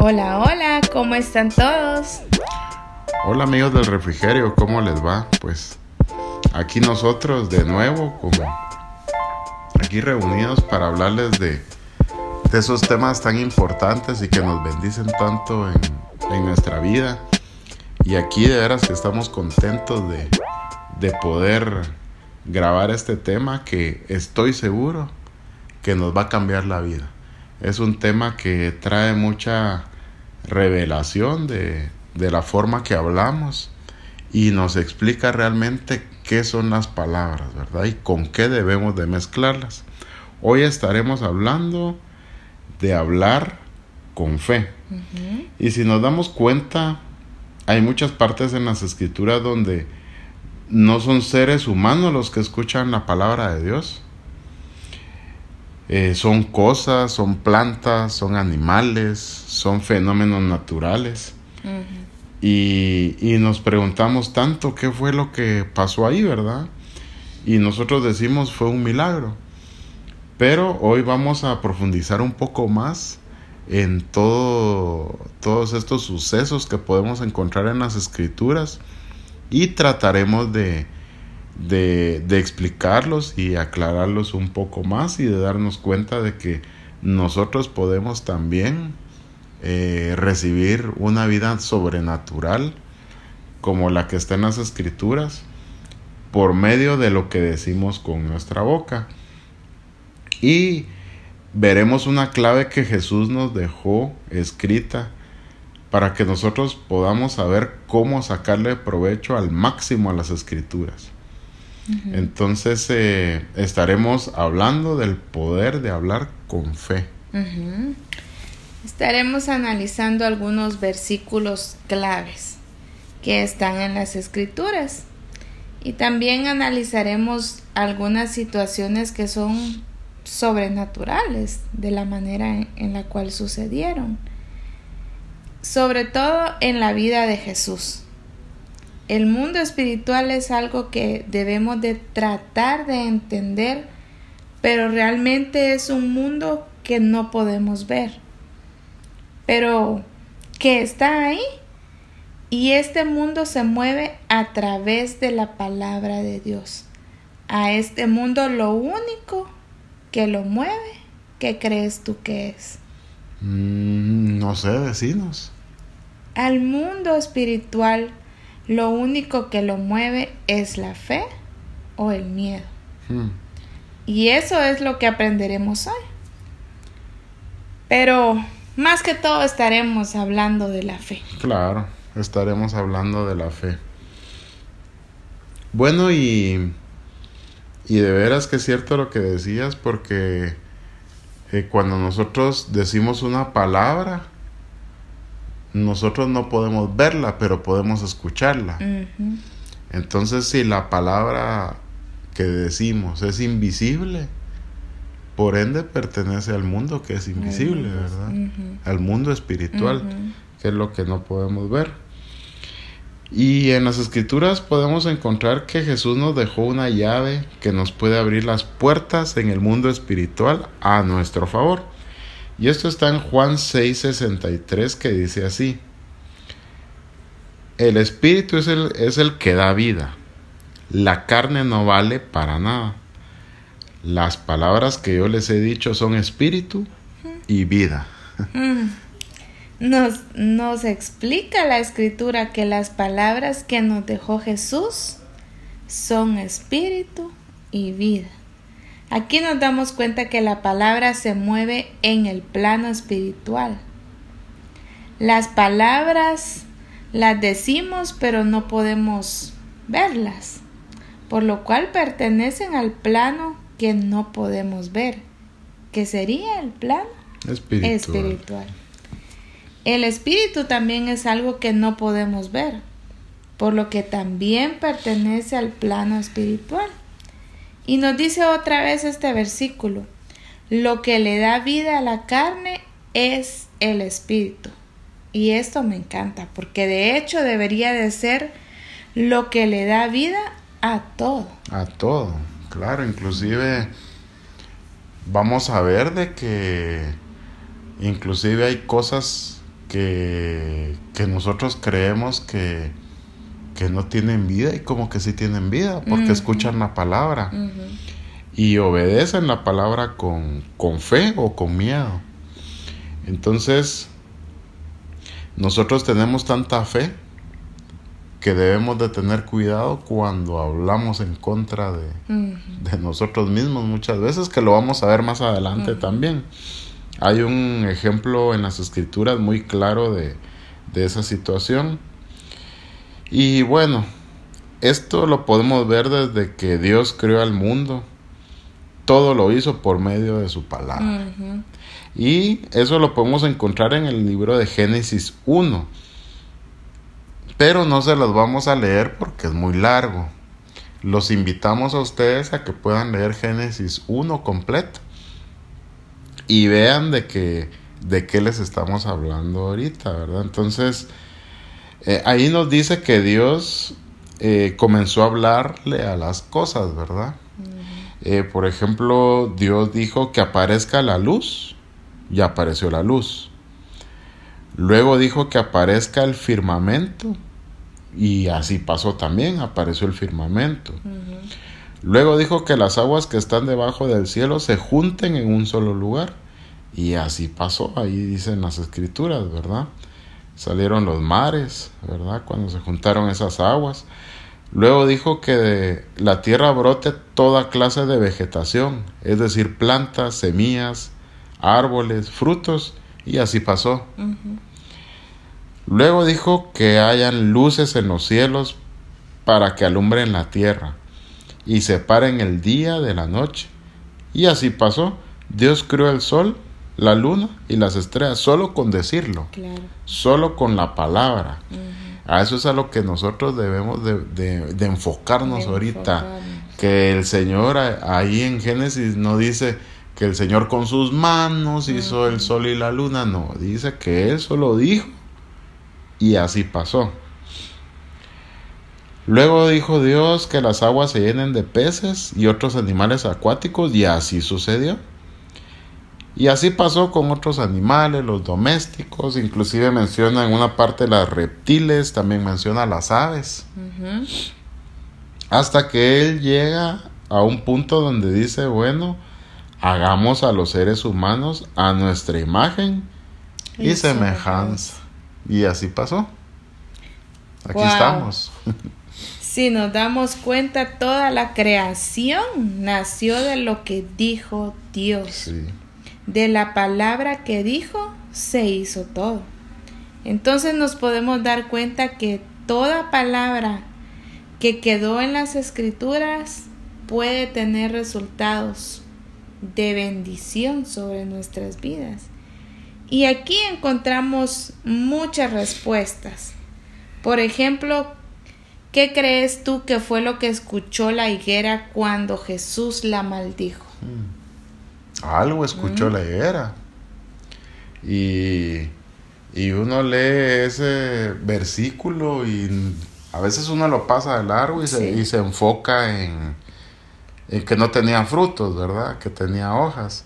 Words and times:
Hola, 0.00 0.38
hola, 0.38 0.80
¿cómo 0.92 1.16
están 1.16 1.50
todos? 1.50 2.20
Hola 3.24 3.42
amigos 3.42 3.74
del 3.74 3.84
refrigerio, 3.84 4.54
¿cómo 4.54 4.80
les 4.80 5.04
va? 5.04 5.26
Pues 5.40 5.76
aquí 6.52 6.78
nosotros 6.78 7.50
de 7.50 7.64
nuevo, 7.64 8.16
como 8.20 8.48
aquí 9.82 10.00
reunidos 10.00 10.60
para 10.60 10.86
hablarles 10.86 11.32
de, 11.40 11.60
esos 12.52 12.80
temas 12.80 13.20
tan 13.20 13.40
importantes 13.40 14.22
y 14.22 14.28
que 14.28 14.38
nos 14.38 14.62
bendicen 14.62 15.08
tanto 15.18 15.68
en, 15.68 16.44
nuestra 16.44 16.78
vida. 16.78 17.18
Y 18.04 18.14
aquí 18.14 18.46
de 18.46 18.56
veras 18.56 18.86
que 18.86 18.92
estamos 18.92 19.28
contentos 19.28 20.04
de 21.00 21.10
poder 21.20 21.82
grabar 22.44 22.92
este 22.92 23.16
tema 23.16 23.64
que 23.64 24.04
estoy 24.08 24.52
seguro 24.52 25.10
que 25.82 25.96
nos 25.96 26.16
va 26.16 26.22
a 26.22 26.28
cambiar 26.28 26.66
la 26.66 26.80
vida. 26.80 27.10
Es 27.60 27.78
un 27.78 27.98
tema 27.98 28.36
que 28.36 28.72
trae 28.72 29.14
mucha 29.14 29.84
revelación 30.44 31.46
de, 31.46 31.90
de 32.14 32.30
la 32.30 32.42
forma 32.42 32.82
que 32.82 32.94
hablamos 32.94 33.70
y 34.32 34.50
nos 34.50 34.76
explica 34.76 35.32
realmente 35.32 36.02
qué 36.24 36.44
son 36.44 36.70
las 36.70 36.86
palabras, 36.86 37.54
¿verdad? 37.54 37.84
Y 37.84 37.94
con 37.94 38.26
qué 38.26 38.48
debemos 38.48 38.94
de 38.94 39.06
mezclarlas. 39.06 39.84
Hoy 40.42 40.62
estaremos 40.62 41.22
hablando 41.22 41.98
de 42.80 42.94
hablar 42.94 43.58
con 44.14 44.38
fe. 44.38 44.68
Y 45.58 45.70
si 45.70 45.84
nos 45.84 46.02
damos 46.02 46.28
cuenta, 46.28 47.00
hay 47.66 47.80
muchas 47.80 48.10
partes 48.10 48.52
en 48.52 48.64
las 48.64 48.82
escrituras 48.82 49.42
donde 49.42 49.86
no 50.68 51.00
son 51.00 51.22
seres 51.22 51.66
humanos 51.66 52.12
los 52.12 52.30
que 52.30 52.40
escuchan 52.40 52.90
la 52.90 53.06
palabra 53.06 53.54
de 53.54 53.64
Dios. 53.64 54.02
Eh, 55.88 56.14
son 56.14 56.42
cosas, 56.42 57.12
son 57.12 57.36
plantas, 57.36 58.12
son 58.12 58.36
animales, 58.36 59.18
son 59.18 59.80
fenómenos 59.80 60.42
naturales. 60.42 61.34
y, 62.40 63.16
y, 63.20 63.38
nos 63.38 63.60
preguntamos 63.60 64.32
tanto 64.32 64.74
qué 64.74 64.90
fue 64.90 65.12
lo 65.12 65.32
que 65.32 65.64
pasó 65.74 66.06
ahí, 66.06 66.22
¿verdad? 66.22 66.68
Y 67.46 67.58
nosotros 67.58 68.04
decimos 68.04 68.52
fue 68.52 68.68
un 68.68 68.82
milagro. 68.82 69.34
Pero 70.36 70.78
hoy 70.80 71.02
vamos 71.02 71.42
a 71.42 71.60
profundizar 71.60 72.20
un 72.20 72.32
poco 72.32 72.68
más 72.68 73.18
en 73.68 74.00
todo, 74.00 75.18
todos 75.40 75.72
estos 75.72 76.02
sucesos 76.02 76.66
que 76.66 76.78
podemos 76.78 77.20
encontrar 77.20 77.66
en 77.66 77.80
las 77.80 77.96
escrituras 77.96 78.80
y 79.50 79.68
trataremos 79.68 80.52
de, 80.52 80.86
de, 81.58 82.24
explicarlos 82.38 83.36
y 83.36 83.56
aclararlos 83.56 84.34
un 84.34 84.50
poco 84.50 84.84
más 84.84 85.20
y 85.20 85.26
de 85.26 85.38
darnos 85.38 85.78
cuenta 85.78 86.22
de 86.22 86.36
que 86.36 86.62
nosotros 87.02 87.68
podemos 87.68 88.24
también 88.24 88.94
eh, 89.62 90.14
recibir 90.16 90.92
una 90.96 91.26
vida 91.26 91.58
sobrenatural 91.58 92.74
como 93.60 93.90
la 93.90 94.06
que 94.06 94.16
está 94.16 94.36
en 94.36 94.42
las 94.42 94.58
escrituras 94.58 95.42
por 96.30 96.54
medio 96.54 96.96
de 96.96 97.10
lo 97.10 97.28
que 97.28 97.40
decimos 97.40 97.98
con 97.98 98.28
nuestra 98.28 98.62
boca. 98.62 99.08
Y 100.40 100.86
veremos 101.54 102.06
una 102.06 102.30
clave 102.30 102.68
que 102.68 102.84
Jesús 102.84 103.28
nos 103.28 103.54
dejó 103.54 104.12
escrita 104.30 105.10
para 105.90 106.14
que 106.14 106.24
nosotros 106.24 106.76
podamos 106.76 107.32
saber 107.32 107.78
cómo 107.86 108.22
sacarle 108.22 108.76
provecho 108.76 109.36
al 109.36 109.50
máximo 109.50 110.10
a 110.10 110.12
las 110.12 110.30
escrituras. 110.30 111.10
Entonces 112.12 112.86
eh, 112.90 113.44
estaremos 113.56 114.32
hablando 114.34 114.96
del 114.96 115.16
poder 115.16 115.80
de 115.80 115.90
hablar 115.90 116.28
con 116.46 116.74
fe. 116.74 117.06
Estaremos 118.84 119.48
analizando 119.48 120.26
algunos 120.26 120.80
versículos 120.80 121.76
claves 121.86 122.56
que 123.22 123.42
están 123.42 123.80
en 123.80 123.94
las 123.94 124.16
escrituras 124.16 125.04
y 125.82 125.94
también 125.94 126.46
analizaremos 126.46 127.62
algunas 127.74 128.32
situaciones 128.32 129.12
que 129.12 129.28
son 129.28 129.82
sobrenaturales 130.24 131.60
de 131.72 131.90
la 131.90 132.04
manera 132.04 132.66
en 132.76 132.92
la 132.92 133.04
cual 133.04 133.30
sucedieron 133.30 134.18
sobre 135.62 136.04
todo 136.04 136.54
en 136.60 136.80
la 136.80 136.92
vida 136.92 137.26
de 137.26 137.36
Jesús. 137.36 138.02
El 139.08 139.24
mundo 139.24 139.58
espiritual 139.58 140.30
es 140.30 140.50
algo 140.50 140.90
que 140.90 141.24
debemos 141.28 141.80
de 141.80 141.94
tratar 141.94 142.86
de 142.86 143.08
entender, 143.08 143.86
pero 144.60 144.90
realmente 144.90 145.72
es 145.72 145.88
un 145.88 146.12
mundo 146.12 146.68
que 146.82 147.00
no 147.00 147.30
podemos 147.30 147.86
ver, 147.86 148.18
pero 149.46 150.04
que 150.58 150.82
está 150.82 151.26
ahí. 151.26 151.40
Y 152.50 152.72
este 152.72 153.04
mundo 153.04 153.44
se 153.44 153.62
mueve 153.62 154.16
a 154.28 154.52
través 154.52 155.20
de 155.20 155.32
la 155.32 155.56
palabra 155.56 156.22
de 156.22 156.40
Dios. 156.40 156.84
A 157.46 157.72
este 157.72 158.06
mundo 158.06 158.48
lo 158.48 158.72
único 158.72 159.48
que 160.12 160.26
lo 160.26 160.42
mueve, 160.42 160.92
¿qué 161.38 161.58
crees 161.58 162.04
tú 162.04 162.16
que 162.22 162.50
es? 162.50 162.78
Mm, 163.40 164.38
no 164.38 164.54
sé, 164.54 164.78
vecinos. 164.78 165.52
Al 166.34 166.60
mundo 166.60 167.16
espiritual 167.16 168.10
lo 168.68 168.90
único 168.90 169.50
que 169.50 169.62
lo 169.62 169.76
mueve 169.78 170.32
es 170.46 170.78
la 170.78 170.94
fe 170.94 171.24
o 171.96 172.12
el 172.12 172.24
miedo. 172.26 172.64
Hmm. 173.08 173.30
Y 174.06 174.28
eso 174.28 174.60
es 174.62 174.80
lo 174.80 174.98
que 174.98 175.06
aprenderemos 175.06 175.86
hoy. 175.86 176.04
Pero 177.88 178.42
más 178.76 179.02
que 179.02 179.14
todo 179.14 179.42
estaremos 179.42 180.14
hablando 180.14 180.68
de 180.68 180.82
la 180.82 180.98
fe. 180.98 181.22
Claro, 181.40 181.86
estaremos 182.14 182.74
hablando 182.74 183.26
de 183.26 183.34
la 183.34 183.50
fe. 183.50 183.78
Bueno, 185.72 186.10
y, 186.10 186.72
y 187.86 187.96
de 187.96 188.10
veras 188.12 188.46
que 188.46 188.56
es 188.56 188.64
cierto 188.64 188.96
lo 188.96 189.10
que 189.10 189.18
decías, 189.18 189.76
porque 189.76 190.54
eh, 191.52 191.68
cuando 191.70 191.98
nosotros 191.98 192.68
decimos 192.72 193.22
una 193.22 193.52
palabra, 193.52 194.22
nosotros 195.84 196.28
no 196.28 196.48
podemos 196.48 196.96
verla, 196.96 197.38
pero 197.38 197.62
podemos 197.62 198.02
escucharla. 198.02 198.78
Entonces, 199.90 200.46
si 200.46 200.64
la 200.64 200.90
palabra 200.90 201.76
que 202.34 202.44
decimos 202.44 203.22
es 203.22 203.40
invisible, 203.40 204.28
por 205.36 205.56
ende 205.56 205.82
pertenece 205.82 206.52
al 206.52 206.64
mundo 206.64 207.02
que 207.02 207.14
es 207.14 207.28
invisible, 207.28 207.88
¿verdad? 207.88 208.32
Al 208.84 208.98
mundo 208.98 209.32
espiritual, 209.32 210.02
que 210.60 210.68
es 210.68 210.74
lo 210.74 210.92
que 210.92 211.04
no 211.04 211.22
podemos 211.24 211.70
ver. 211.70 211.90
Y 213.30 213.72
en 213.72 213.84
las 213.84 213.98
escrituras 213.98 214.60
podemos 214.60 215.04
encontrar 215.04 215.66
que 215.66 215.82
Jesús 215.82 216.16
nos 216.16 216.34
dejó 216.34 216.62
una 216.62 216.88
llave 216.88 217.44
que 217.60 217.72
nos 217.72 217.92
puede 217.92 218.18
abrir 218.18 218.44
las 218.44 218.64
puertas 218.64 219.36
en 219.36 219.50
el 219.50 219.60
mundo 219.60 219.90
espiritual 219.90 220.68
a 220.80 221.02
nuestro 221.02 221.46
favor. 221.46 221.82
Y 222.58 222.68
esto 222.68 222.88
está 222.88 223.08
en 223.08 223.20
Juan 223.20 223.56
6:63 223.56 224.96
que 224.96 225.10
dice 225.10 225.44
así. 225.44 225.78
El 227.78 227.96
espíritu 227.96 228.56
es 228.56 228.66
el, 228.66 228.92
es 228.96 229.18
el 229.18 229.38
que 229.38 229.54
da 229.54 229.72
vida. 229.72 230.16
La 230.90 231.26
carne 231.26 231.64
no 231.64 231.86
vale 231.86 232.18
para 232.18 232.58
nada. 232.58 232.96
Las 234.02 234.36
palabras 234.36 234.98
que 234.98 235.16
yo 235.16 235.28
les 235.28 235.48
he 235.50 235.60
dicho 235.60 235.94
son 235.94 236.14
espíritu 236.14 236.86
y 237.46 237.64
vida. 237.64 238.06
Nos, 239.80 240.20
nos 240.34 240.84
explica 240.84 241.64
la 241.66 241.78
escritura 241.78 242.50
que 242.50 242.64
las 242.64 242.90
palabras 242.90 243.62
que 243.62 243.80
nos 243.80 244.06
dejó 244.06 244.40
Jesús 244.40 245.18
son 245.86 246.38
espíritu 246.38 247.32
y 247.70 247.92
vida. 247.92 248.28
Aquí 249.10 249.40
nos 249.40 249.58
damos 249.58 249.92
cuenta 249.92 250.28
que 250.28 250.40
la 250.40 250.60
palabra 250.60 251.14
se 251.14 251.34
mueve 251.34 251.90
en 252.02 252.26
el 252.26 252.42
plano 252.42 252.88
espiritual. 252.88 253.78
Las 255.18 255.48
palabras 255.48 256.64
las 257.12 257.40
decimos 257.40 258.14
pero 258.18 258.44
no 258.44 258.68
podemos 258.68 259.54
verlas, 259.88 260.60
por 261.28 261.42
lo 261.42 261.64
cual 261.64 261.88
pertenecen 261.90 262.74
al 262.74 262.92
plano 262.92 263.56
que 263.78 263.94
no 263.94 264.32
podemos 264.32 264.92
ver, 264.92 265.20
que 265.90 266.04
sería 266.04 266.60
el 266.60 266.68
plano 266.68 267.08
espiritual. 267.48 267.92
espiritual. 267.94 268.66
El 269.84 270.04
espíritu 270.04 270.64
también 270.64 271.08
es 271.08 271.24
algo 271.24 271.58
que 271.58 271.72
no 271.72 271.96
podemos 271.96 272.52
ver, 272.52 272.74
por 273.56 273.72
lo 273.72 273.88
que 273.88 274.02
también 274.02 274.78
pertenece 274.78 275.56
al 275.56 275.68
plano 275.68 276.18
espiritual. 276.18 276.90
Y 277.88 277.96
nos 277.96 278.18
dice 278.18 278.44
otra 278.44 278.82
vez 278.82 279.02
este 279.04 279.32
versículo, 279.32 280.04
lo 280.68 281.00
que 281.00 281.18
le 281.20 281.38
da 281.38 281.60
vida 281.60 281.96
a 281.96 282.02
la 282.02 282.26
carne 282.26 282.82
es 283.14 283.68
el 283.80 284.02
espíritu. 284.02 284.68
Y 285.32 285.52
esto 285.52 285.82
me 285.82 285.96
encanta, 285.96 286.48
porque 286.54 286.86
de 286.86 287.16
hecho 287.16 287.42
debería 287.42 287.94
de 287.94 288.10
ser 288.10 288.52
lo 289.14 289.48
que 289.48 289.66
le 289.66 289.86
da 289.86 290.06
vida 290.08 290.38
a 290.82 291.00
todo. 291.16 291.48
A 291.70 291.86
todo, 291.86 292.34
claro, 292.68 293.06
inclusive 293.06 293.88
vamos 295.24 295.70
a 295.70 295.80
ver 295.80 296.12
de 296.12 296.34
que 296.34 297.00
inclusive 298.00 298.66
hay 298.66 298.76
cosas 298.86 299.62
que, 299.88 300.94
que 301.14 301.26
nosotros 301.26 301.78
creemos 301.80 302.42
que, 302.42 302.90
que 303.78 303.88
no 303.88 304.06
tienen 304.06 304.48
vida 304.48 304.74
y 304.74 304.80
como 304.80 305.08
que 305.08 305.20
sí 305.20 305.32
tienen 305.32 305.70
vida, 305.70 306.00
porque 306.00 306.32
escuchan 306.32 306.80
la 306.80 306.94
palabra 306.94 307.52
y 308.52 308.78
obedecen 308.78 309.46
la 309.46 309.62
palabra 309.62 310.16
con, 310.16 310.64
con 310.76 310.98
fe 310.98 311.32
o 311.36 311.54
con 311.54 311.76
miedo. 311.76 312.20
Entonces, 313.28 314.08
nosotros 315.56 316.02
tenemos 316.02 316.44
tanta 316.44 316.84
fe 316.84 317.14
que 318.40 318.52
debemos 318.52 318.98
de 318.98 319.10
tener 319.10 319.44
cuidado 319.44 320.00
cuando 320.00 320.58
hablamos 320.58 321.20
en 321.20 321.36
contra 321.36 321.92
de, 321.92 322.08
de 322.26 322.98
nosotros 322.98 323.48
mismos 323.48 323.84
muchas 323.84 324.18
veces, 324.18 324.48
que 324.48 324.60
lo 324.60 324.72
vamos 324.72 325.04
a 325.04 325.06
ver 325.06 325.22
más 325.22 325.40
adelante 325.40 325.94
también. 325.94 326.42
Hay 327.20 327.42
un 327.42 327.86
ejemplo 327.88 328.54
en 328.54 328.62
las 328.62 328.80
escrituras 328.80 329.38
muy 329.38 329.62
claro 329.62 330.12
de, 330.12 330.34
de 330.92 331.04
esa 331.04 331.22
situación. 331.22 332.00
Y 333.30 333.62
bueno, 333.62 334.04
esto 334.80 335.26
lo 335.26 335.44
podemos 335.44 335.86
ver 335.86 336.08
desde 336.08 336.54
que 336.54 336.78
Dios 336.78 337.12
creó 337.12 337.42
al 337.42 337.52
mundo. 337.52 338.02
Todo 339.04 339.34
lo 339.34 339.52
hizo 339.52 339.80
por 339.80 339.98
medio 339.98 340.38
de 340.38 340.48
su 340.48 340.64
palabra. 340.64 341.26
Y 342.14 342.60
eso 342.72 342.98
lo 342.98 343.14
podemos 343.14 343.42
encontrar 343.42 343.94
en 343.94 344.06
el 344.06 344.26
libro 344.26 344.58
de 344.58 344.66
Génesis 344.66 345.34
1. 345.46 345.86
Pero 347.56 347.84
no 347.84 348.02
se 348.02 348.16
los 348.16 348.34
vamos 348.34 348.68
a 348.68 348.76
leer 348.76 349.16
porque 349.18 349.46
es 349.46 349.52
muy 349.52 349.74
largo. 349.74 350.28
Los 351.02 351.30
invitamos 351.30 351.94
a 351.94 352.00
ustedes 352.00 352.52
a 352.52 352.64
que 352.64 352.72
puedan 352.72 353.12
leer 353.12 353.34
Génesis 353.34 354.02
1 354.08 354.42
completo 354.42 355.00
y 356.48 356.66
vean 356.66 357.10
de 357.10 357.26
qué, 357.26 357.70
de 358.00 358.26
qué 358.26 358.40
les 358.40 358.58
estamos 358.58 359.06
hablando 359.06 359.60
ahorita, 359.60 360.10
¿verdad? 360.12 360.42
Entonces, 360.42 361.08
eh, 362.06 362.22
ahí 362.24 362.48
nos 362.48 362.70
dice 362.70 363.02
que 363.02 363.20
Dios 363.20 363.94
eh, 364.40 364.74
comenzó 364.76 365.22
a 365.22 365.26
hablarle 365.26 366.02
a 366.02 366.16
las 366.16 366.42
cosas, 366.42 366.94
¿verdad? 366.94 367.34
Eh, 368.22 368.42
por 368.44 368.66
ejemplo, 368.66 369.52
Dios 369.56 369.92
dijo 369.92 370.32
que 370.32 370.40
aparezca 370.40 371.02
la 371.02 371.18
luz 371.18 371.76
y 372.30 372.40
apareció 372.40 372.90
la 372.90 373.02
luz. 373.02 373.50
Luego 374.76 375.18
dijo 375.18 375.48
que 375.48 375.58
aparezca 375.58 376.22
el 376.24 376.34
firmamento 376.34 377.36
y 378.16 378.48
así 378.48 378.78
pasó 378.78 379.14
también, 379.14 379.60
apareció 379.60 380.06
el 380.06 380.12
firmamento. 380.12 380.92
Luego 382.02 382.38
dijo 382.38 382.64
que 382.64 382.76
las 382.76 382.96
aguas 382.96 383.26
que 383.26 383.36
están 383.38 383.66
debajo 383.66 384.06
del 384.06 384.26
cielo 384.28 384.60
se 384.60 384.76
junten 384.76 385.36
en 385.36 385.52
un 385.52 385.66
solo 385.66 385.94
lugar. 385.94 386.32
Y 386.94 387.14
así 387.14 387.48
pasó, 387.48 387.92
ahí 387.96 388.16
dicen 388.16 388.60
las 388.60 388.78
escrituras, 388.78 389.52
¿verdad? 389.52 389.88
Salieron 390.58 391.04
los 391.04 391.20
mares, 391.20 391.92
¿verdad? 392.02 392.42
Cuando 392.44 392.68
se 392.68 392.80
juntaron 392.80 393.30
esas 393.30 393.60
aguas. 393.60 394.06
Luego 394.72 395.06
dijo 395.06 395.40
que 395.40 395.52
de 395.52 396.04
la 396.16 396.42
tierra 396.42 396.72
brote 396.72 397.12
toda 397.34 397.70
clase 397.70 398.06
de 398.06 398.18
vegetación, 398.18 399.04
es 399.22 399.38
decir, 399.38 399.78
plantas, 399.78 400.34
semillas, 400.34 401.12
árboles, 401.60 402.32
frutos, 402.32 402.94
y 403.24 403.38
así 403.38 403.60
pasó. 403.60 404.04
Luego 405.86 406.24
dijo 406.24 406.72
que 406.74 406.98
hayan 406.98 407.52
luces 407.52 407.94
en 407.94 408.08
los 408.08 408.26
cielos 408.26 408.74
para 409.44 409.76
que 409.76 409.84
alumbren 409.84 410.32
la 410.32 410.50
tierra 410.50 410.96
y 411.66 411.82
separen 411.82 412.40
el 412.40 412.60
día 412.60 412.98
de 412.98 413.14
la 413.14 413.28
noche. 413.28 413.68
Y 414.34 414.46
así 414.46 414.70
pasó. 414.70 415.16
Dios 415.50 415.84
creó 415.84 416.10
el 416.10 416.20
sol, 416.20 416.56
la 416.98 417.14
luna 417.14 417.48
y 417.68 417.76
las 417.76 417.94
estrellas 417.96 418.38
solo 418.38 418.74
con 418.74 418.90
decirlo, 418.90 419.46
solo 420.04 420.56
con 420.56 420.76
la 420.76 420.94
palabra. 420.96 421.60
A 422.26 422.42
eso 422.42 422.56
es 422.56 422.66
a 422.66 422.72
lo 422.72 422.90
que 422.90 423.02
nosotros 423.02 423.56
debemos 423.56 424.04
de, 424.04 424.74
enfocarnos 424.80 425.66
ahorita. 425.66 426.40
Que 426.76 427.16
el 427.16 427.24
Señor 427.24 427.76
ahí 427.78 428.42
en 428.42 428.60
Génesis 428.60 429.16
no 429.16 429.36
dice 429.36 429.78
que 430.14 430.26
el 430.26 430.36
Señor 430.36 430.68
con 430.68 430.86
sus 430.86 431.12
manos 431.12 431.88
hizo 431.88 432.28
el 432.28 432.40
sol 432.40 432.66
y 432.66 432.76
la 432.76 432.92
luna, 432.92 433.24
no, 433.24 433.54
dice 433.58 433.94
que 433.98 434.30
Él 434.30 434.40
solo 434.40 434.76
dijo 434.76 435.06
y 436.18 436.36
así 436.36 436.64
pasó. 436.64 437.12
Luego 439.26 439.68
dijo 439.68 440.02
Dios 440.02 440.46
que 440.46 440.60
las 440.60 440.82
aguas 440.82 441.12
se 441.12 441.20
llenen 441.20 441.52
de 441.52 441.62
peces 441.62 442.32
y 442.36 442.46
otros 442.46 442.76
animales 442.76 443.24
acuáticos 443.24 443.94
y 443.94 444.04
así 444.04 444.40
sucedió. 444.40 444.98
Y 446.36 446.48
así 446.48 446.70
pasó 446.70 447.10
con 447.10 447.30
otros 447.30 447.58
animales, 447.58 448.24
los 448.24 448.44
domésticos, 448.44 449.36
inclusive 449.36 449.90
menciona 449.90 450.46
en 450.46 450.52
una 450.52 450.76
parte 450.76 451.08
las 451.08 451.28
reptiles, 451.28 452.12
también 452.12 452.44
menciona 452.44 452.86
las 452.86 453.10
aves. 453.10 453.66
Hasta 455.50 455.88
que 455.88 456.28
él 456.28 456.40
llega 456.40 457.10
a 457.28 457.42
un 457.42 457.62
punto 457.62 458.00
donde 458.00 458.32
dice, 458.32 458.66
bueno, 458.66 459.16
hagamos 459.80 460.44
a 460.44 460.52
los 460.52 460.70
seres 460.70 461.04
humanos 461.04 461.68
a 461.74 461.92
nuestra 461.92 462.38
imagen 462.38 463.02
y, 463.76 463.94
semejanza. 463.96 464.94
Y 465.48 465.64
así 465.64 465.88
pasó. 465.88 466.28
Aquí 467.68 467.82
estamos. 467.82 468.52
Si 469.40 469.70
nos 469.70 469.92
damos 469.92 470.36
cuenta, 470.36 470.98
toda 470.98 471.32
la 471.32 471.52
creación 471.52 472.44
nació 472.78 473.40
de 473.40 473.56
lo 473.56 473.82
que 473.82 474.06
dijo 474.16 474.72
Dios. 474.92 475.50
De 476.28 476.46
la 476.46 476.74
palabra 476.74 477.42
que 477.42 477.64
dijo, 477.64 478.12
se 478.32 478.66
hizo 478.66 479.04
todo. 479.04 479.40
Entonces 480.24 480.74
nos 480.74 480.94
podemos 480.94 481.42
dar 481.42 481.68
cuenta 481.68 482.18
que 482.18 482.42
toda 482.66 483.10
palabra 483.10 483.80
que 484.60 484.78
quedó 484.78 485.22
en 485.22 485.32
las 485.32 485.56
escrituras 485.56 486.64
puede 487.06 487.46
tener 487.46 487.92
resultados 487.92 489.00
de 489.74 489.94
bendición 489.94 490.84
sobre 490.84 491.24
nuestras 491.24 491.80
vidas. 491.80 492.26
Y 493.08 493.24
aquí 493.24 493.56
encontramos 493.72 494.74
muchas 494.84 495.50
respuestas. 495.54 496.52
Por 497.22 497.40
ejemplo, 497.40 498.06
¿qué 498.92 499.14
crees 499.14 499.64
tú 499.64 499.84
que 499.86 499.98
fue 499.98 500.20
lo 500.20 500.38
que 500.38 500.48
escuchó 500.48 501.10
la 501.10 501.30
higuera 501.30 501.88
cuando 501.94 502.36
Jesús 502.36 503.02
la 503.04 503.22
maldijo? 503.22 503.86
Mm. 504.02 504.47
Algo 505.22 505.64
escuchó 505.64 506.08
mm. 506.08 506.12
la 506.12 506.22
higuera. 506.22 506.72
Y, 508.02 508.88
y 509.54 509.70
uno 509.72 510.02
lee 510.02 510.66
ese 510.66 511.32
versículo 511.42 512.46
y 512.46 512.94
a 513.32 513.40
veces 513.40 513.68
uno 513.68 513.88
lo 513.88 514.06
pasa 514.06 514.38
de 514.38 514.44
largo 514.44 514.82
y, 514.82 514.86
se, 514.86 515.10
y 515.10 515.24
se 515.24 515.38
enfoca 515.38 516.22
en, 516.22 516.54
en 517.48 517.64
que 517.64 517.76
no 517.76 517.90
tenía 517.90 518.24
frutos, 518.24 518.76
¿verdad? 518.76 519.18
Que 519.18 519.30
tenía 519.30 519.74
hojas. 519.74 520.24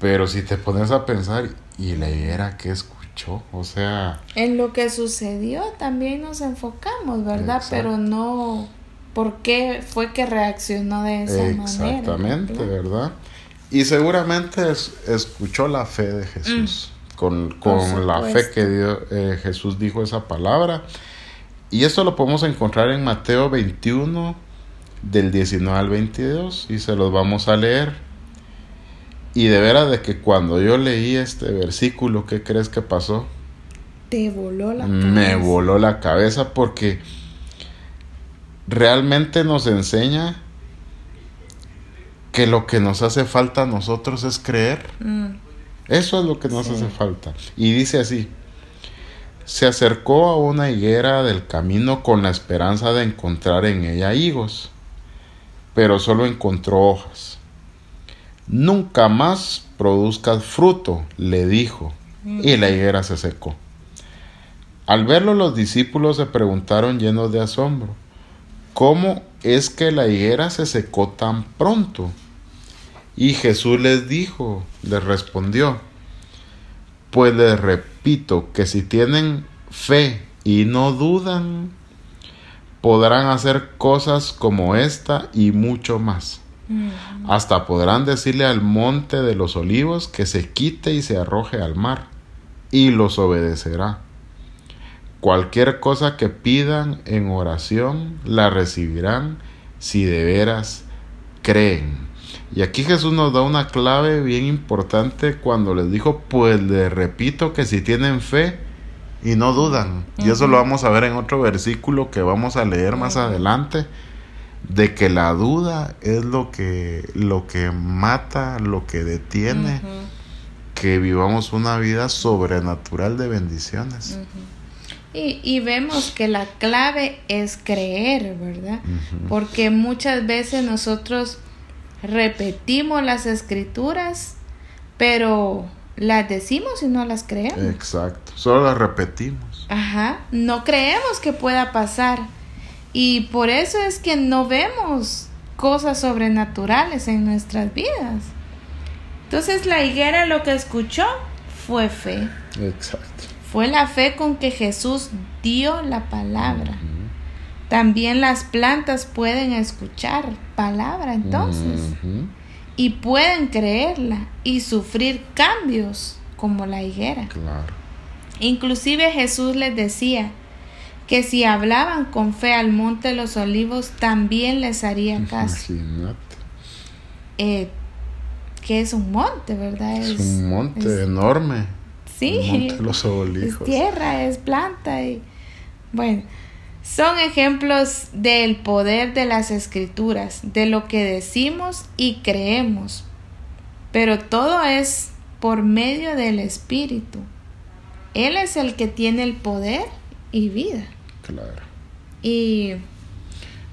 Pero 0.00 0.26
si 0.26 0.42
te 0.42 0.56
pones 0.56 0.90
a 0.90 1.04
pensar, 1.04 1.50
¿y 1.78 1.94
la 1.96 2.10
higuera 2.10 2.56
que 2.56 2.70
escuchó? 2.70 3.42
O 3.52 3.64
sea... 3.64 4.20
En 4.34 4.56
lo 4.56 4.72
que 4.72 4.88
sucedió 4.88 5.62
también 5.78 6.22
nos 6.22 6.40
enfocamos, 6.40 7.24
¿verdad? 7.24 7.62
Pero 7.70 7.98
no 7.98 8.68
por 9.14 9.38
qué 9.38 9.84
fue 9.86 10.12
que 10.12 10.24
reaccionó 10.26 11.02
de 11.02 11.24
esa 11.24 11.42
manera. 11.42 11.64
Exactamente, 11.64 12.64
¿verdad? 12.64 13.12
Y 13.70 13.84
seguramente 13.84 14.62
escuchó 14.70 15.68
la 15.68 15.86
fe 15.86 16.12
de 16.12 16.26
Jesús. 16.26 16.92
Mm. 16.92 17.16
Con, 17.16 17.50
con 17.60 18.06
la 18.06 18.22
fe 18.22 18.50
que 18.54 18.96
eh, 19.10 19.38
Jesús 19.42 19.78
dijo 19.78 20.02
esa 20.02 20.26
palabra. 20.26 20.84
Y 21.70 21.84
esto 21.84 22.02
lo 22.02 22.16
podemos 22.16 22.42
encontrar 22.42 22.90
en 22.90 23.04
Mateo 23.04 23.50
21, 23.50 24.34
del 25.02 25.30
19 25.30 25.78
al 25.78 25.88
22, 25.90 26.66
y 26.70 26.78
se 26.78 26.96
los 26.96 27.12
vamos 27.12 27.46
a 27.48 27.56
leer. 27.56 27.92
Y 29.34 29.46
de 29.46 29.60
veras 29.60 29.90
de 29.90 30.00
que 30.00 30.18
cuando 30.18 30.60
yo 30.60 30.76
leí 30.78 31.14
este 31.14 31.52
versículo, 31.52 32.26
¿qué 32.26 32.42
crees 32.42 32.68
que 32.68 32.82
pasó? 32.82 33.26
Te 34.08 34.30
voló 34.30 34.72
la 34.72 34.86
cabeza. 34.86 35.06
Me 35.06 35.36
voló 35.36 35.78
la 35.78 36.00
cabeza 36.00 36.52
porque 36.52 36.98
realmente 38.66 39.44
nos 39.44 39.66
enseña 39.68 40.42
que 42.32 42.46
lo 42.46 42.66
que 42.66 42.80
nos 42.80 43.02
hace 43.02 43.24
falta 43.24 43.62
a 43.62 43.66
nosotros 43.66 44.24
es 44.24 44.38
creer. 44.38 44.86
Mm. 45.00 45.36
Eso 45.88 46.20
es 46.20 46.24
lo 46.24 46.38
que 46.38 46.48
nos 46.48 46.68
hace 46.68 46.86
falta. 46.86 47.34
Y 47.56 47.72
dice 47.72 47.98
así, 47.98 48.28
se 49.44 49.66
acercó 49.66 50.28
a 50.28 50.36
una 50.36 50.70
higuera 50.70 51.24
del 51.24 51.46
camino 51.46 52.04
con 52.04 52.22
la 52.22 52.30
esperanza 52.30 52.92
de 52.92 53.02
encontrar 53.02 53.64
en 53.64 53.84
ella 53.84 54.14
higos, 54.14 54.70
pero 55.74 55.98
solo 55.98 56.26
encontró 56.26 56.80
hojas. 56.80 57.38
Nunca 58.46 59.08
más 59.08 59.64
produzcas 59.76 60.44
fruto, 60.44 61.02
le 61.16 61.46
dijo, 61.46 61.92
y 62.24 62.56
la 62.56 62.70
higuera 62.70 63.02
se 63.02 63.16
secó. 63.16 63.56
Al 64.86 65.04
verlo 65.04 65.34
los 65.34 65.56
discípulos 65.56 66.16
se 66.16 66.26
preguntaron 66.26 67.00
llenos 67.00 67.32
de 67.32 67.40
asombro, 67.40 67.94
¿cómo 68.74 69.22
es 69.42 69.70
que 69.70 69.90
la 69.90 70.06
higuera 70.06 70.50
se 70.50 70.66
secó 70.66 71.08
tan 71.08 71.44
pronto? 71.44 72.10
Y 73.16 73.34
Jesús 73.34 73.80
les 73.80 74.08
dijo, 74.08 74.64
les 74.82 75.02
respondió, 75.02 75.78
Pues 77.10 77.34
les 77.34 77.60
repito 77.60 78.52
que 78.52 78.66
si 78.66 78.82
tienen 78.82 79.46
fe 79.70 80.22
y 80.44 80.64
no 80.64 80.92
dudan, 80.92 81.70
podrán 82.80 83.26
hacer 83.26 83.70
cosas 83.76 84.32
como 84.32 84.76
esta 84.76 85.28
y 85.34 85.52
mucho 85.52 85.98
más. 85.98 86.40
Mm. 86.68 86.90
Hasta 87.28 87.66
podrán 87.66 88.04
decirle 88.04 88.46
al 88.46 88.60
monte 88.60 89.22
de 89.22 89.34
los 89.34 89.56
olivos 89.56 90.08
que 90.08 90.24
se 90.24 90.50
quite 90.50 90.94
y 90.94 91.02
se 91.02 91.16
arroje 91.16 91.60
al 91.60 91.74
mar, 91.74 92.08
y 92.70 92.90
los 92.90 93.18
obedecerá. 93.18 94.00
Cualquier 95.20 95.80
cosa 95.80 96.16
que 96.16 96.30
pidan 96.30 97.02
en 97.04 97.30
oración 97.30 98.18
la 98.24 98.48
recibirán 98.48 99.38
si 99.78 100.04
de 100.04 100.24
veras 100.24 100.84
creen. 101.42 102.08
Y 102.54 102.62
aquí 102.62 102.84
Jesús 102.84 103.12
nos 103.12 103.32
da 103.32 103.42
una 103.42 103.68
clave 103.68 104.22
bien 104.22 104.44
importante 104.44 105.36
cuando 105.36 105.74
les 105.74 105.90
dijo, 105.90 106.22
pues 106.28 106.62
les 106.62 106.90
repito 106.92 107.52
que 107.52 107.64
si 107.64 107.80
tienen 107.80 108.20
fe 108.20 108.58
y 109.22 109.36
no 109.36 109.52
dudan. 109.52 110.04
Y 110.18 110.30
eso 110.30 110.46
lo 110.46 110.56
vamos 110.56 110.84
a 110.84 110.90
ver 110.90 111.04
en 111.04 111.12
otro 111.12 111.40
versículo 111.40 112.10
que 112.10 112.22
vamos 112.22 112.56
a 112.56 112.64
leer 112.64 112.96
más 112.96 113.16
adelante, 113.16 113.86
de 114.68 114.94
que 114.94 115.08
la 115.10 115.32
duda 115.32 115.96
es 116.00 116.24
lo 116.24 116.50
que, 116.50 117.08
lo 117.14 117.46
que 117.46 117.70
mata, 117.70 118.58
lo 118.58 118.86
que 118.86 119.04
detiene, 119.04 119.80
que 120.74 120.98
vivamos 120.98 121.52
una 121.52 121.78
vida 121.78 122.08
sobrenatural 122.08 123.16
de 123.16 123.28
bendiciones. 123.28 124.18
Y, 125.12 125.40
y, 125.42 125.58
vemos 125.58 126.12
que 126.12 126.28
la 126.28 126.46
clave 126.58 127.20
es 127.26 127.58
creer, 127.62 128.36
¿verdad? 128.36 128.78
Porque 129.28 129.70
muchas 129.70 130.24
veces 130.24 130.62
nosotros 130.62 131.38
repetimos 132.02 133.02
las 133.02 133.26
escrituras, 133.26 134.36
pero 134.96 135.66
las 135.96 136.28
decimos 136.28 136.82
y 136.82 136.86
no 136.86 137.04
las 137.04 137.24
creemos. 137.24 137.58
Exacto, 137.58 138.32
solo 138.36 138.64
las 138.64 138.78
repetimos. 138.78 139.66
Ajá, 139.68 140.20
no 140.30 140.64
creemos 140.64 141.20
que 141.20 141.32
pueda 141.32 141.72
pasar. 141.72 142.20
Y 142.92 143.22
por 143.32 143.50
eso 143.50 143.78
es 143.78 143.98
que 143.98 144.16
no 144.16 144.46
vemos 144.46 145.28
cosas 145.56 146.00
sobrenaturales 146.00 147.06
en 147.06 147.24
nuestras 147.24 147.72
vidas. 147.74 148.22
Entonces 149.24 149.66
la 149.66 149.84
higuera 149.84 150.26
lo 150.26 150.42
que 150.42 150.54
escuchó 150.54 151.06
fue 151.66 151.88
fe. 151.88 152.28
Exacto. 152.60 153.24
Fue 153.50 153.66
la 153.66 153.86
fe 153.86 154.14
con 154.16 154.36
que 154.36 154.50
Jesús 154.50 155.10
dio 155.42 155.82
la 155.82 156.08
palabra. 156.08 156.78
También 157.68 158.20
las 158.20 158.44
plantas 158.44 159.06
pueden 159.06 159.52
escuchar 159.52 160.24
palabra 160.56 161.14
entonces 161.14 161.80
y 162.76 162.90
pueden 162.90 163.48
creerla 163.48 164.28
y 164.44 164.60
sufrir 164.60 165.22
cambios 165.34 166.16
como 166.36 166.66
la 166.66 166.82
higuera. 166.82 167.28
Claro. 167.28 167.72
Inclusive 168.38 169.10
Jesús 169.12 169.54
les 169.56 169.74
decía 169.76 170.30
que 171.06 171.22
si 171.22 171.44
hablaban 171.44 172.06
con 172.06 172.34
fe 172.34 172.54
al 172.54 172.72
monte 172.72 173.08
de 173.08 173.14
los 173.14 173.36
olivos 173.36 173.90
también 173.98 174.60
les 174.60 174.84
haría 174.84 175.24
caso. 175.26 175.74
Eh, 177.36 177.68
que 178.64 178.80
es 178.80 178.92
un 178.92 179.10
monte, 179.10 179.54
¿verdad? 179.54 179.96
Es, 179.96 180.20
un 180.20 180.48
monte 180.48 181.02
enorme. 181.02 181.79
Sí. 182.20 182.68
Los. 182.78 183.06
Es 183.06 183.58
tierra, 183.64 184.24
es 184.24 184.36
planta 184.36 185.02
y 185.02 185.22
bueno. 185.92 186.22
Son 186.82 187.18
ejemplos 187.18 188.08
del 188.12 188.56
poder 188.56 189.14
de 189.14 189.24
las 189.24 189.50
escrituras, 189.50 190.40
de 190.42 190.66
lo 190.66 190.86
que 190.86 191.02
decimos 191.02 191.86
y 191.96 192.20
creemos. 192.22 193.04
Pero 193.90 194.18
todo 194.18 194.62
es 194.62 195.10
por 195.40 195.62
medio 195.62 196.14
del 196.14 196.40
Espíritu. 196.40 197.20
Él 198.12 198.36
es 198.36 198.56
el 198.56 198.74
que 198.74 198.86
tiene 198.86 199.22
el 199.22 199.34
poder 199.34 199.84
y 200.30 200.50
vida. 200.50 200.84
Claro. 201.22 201.62
Y 202.22 202.76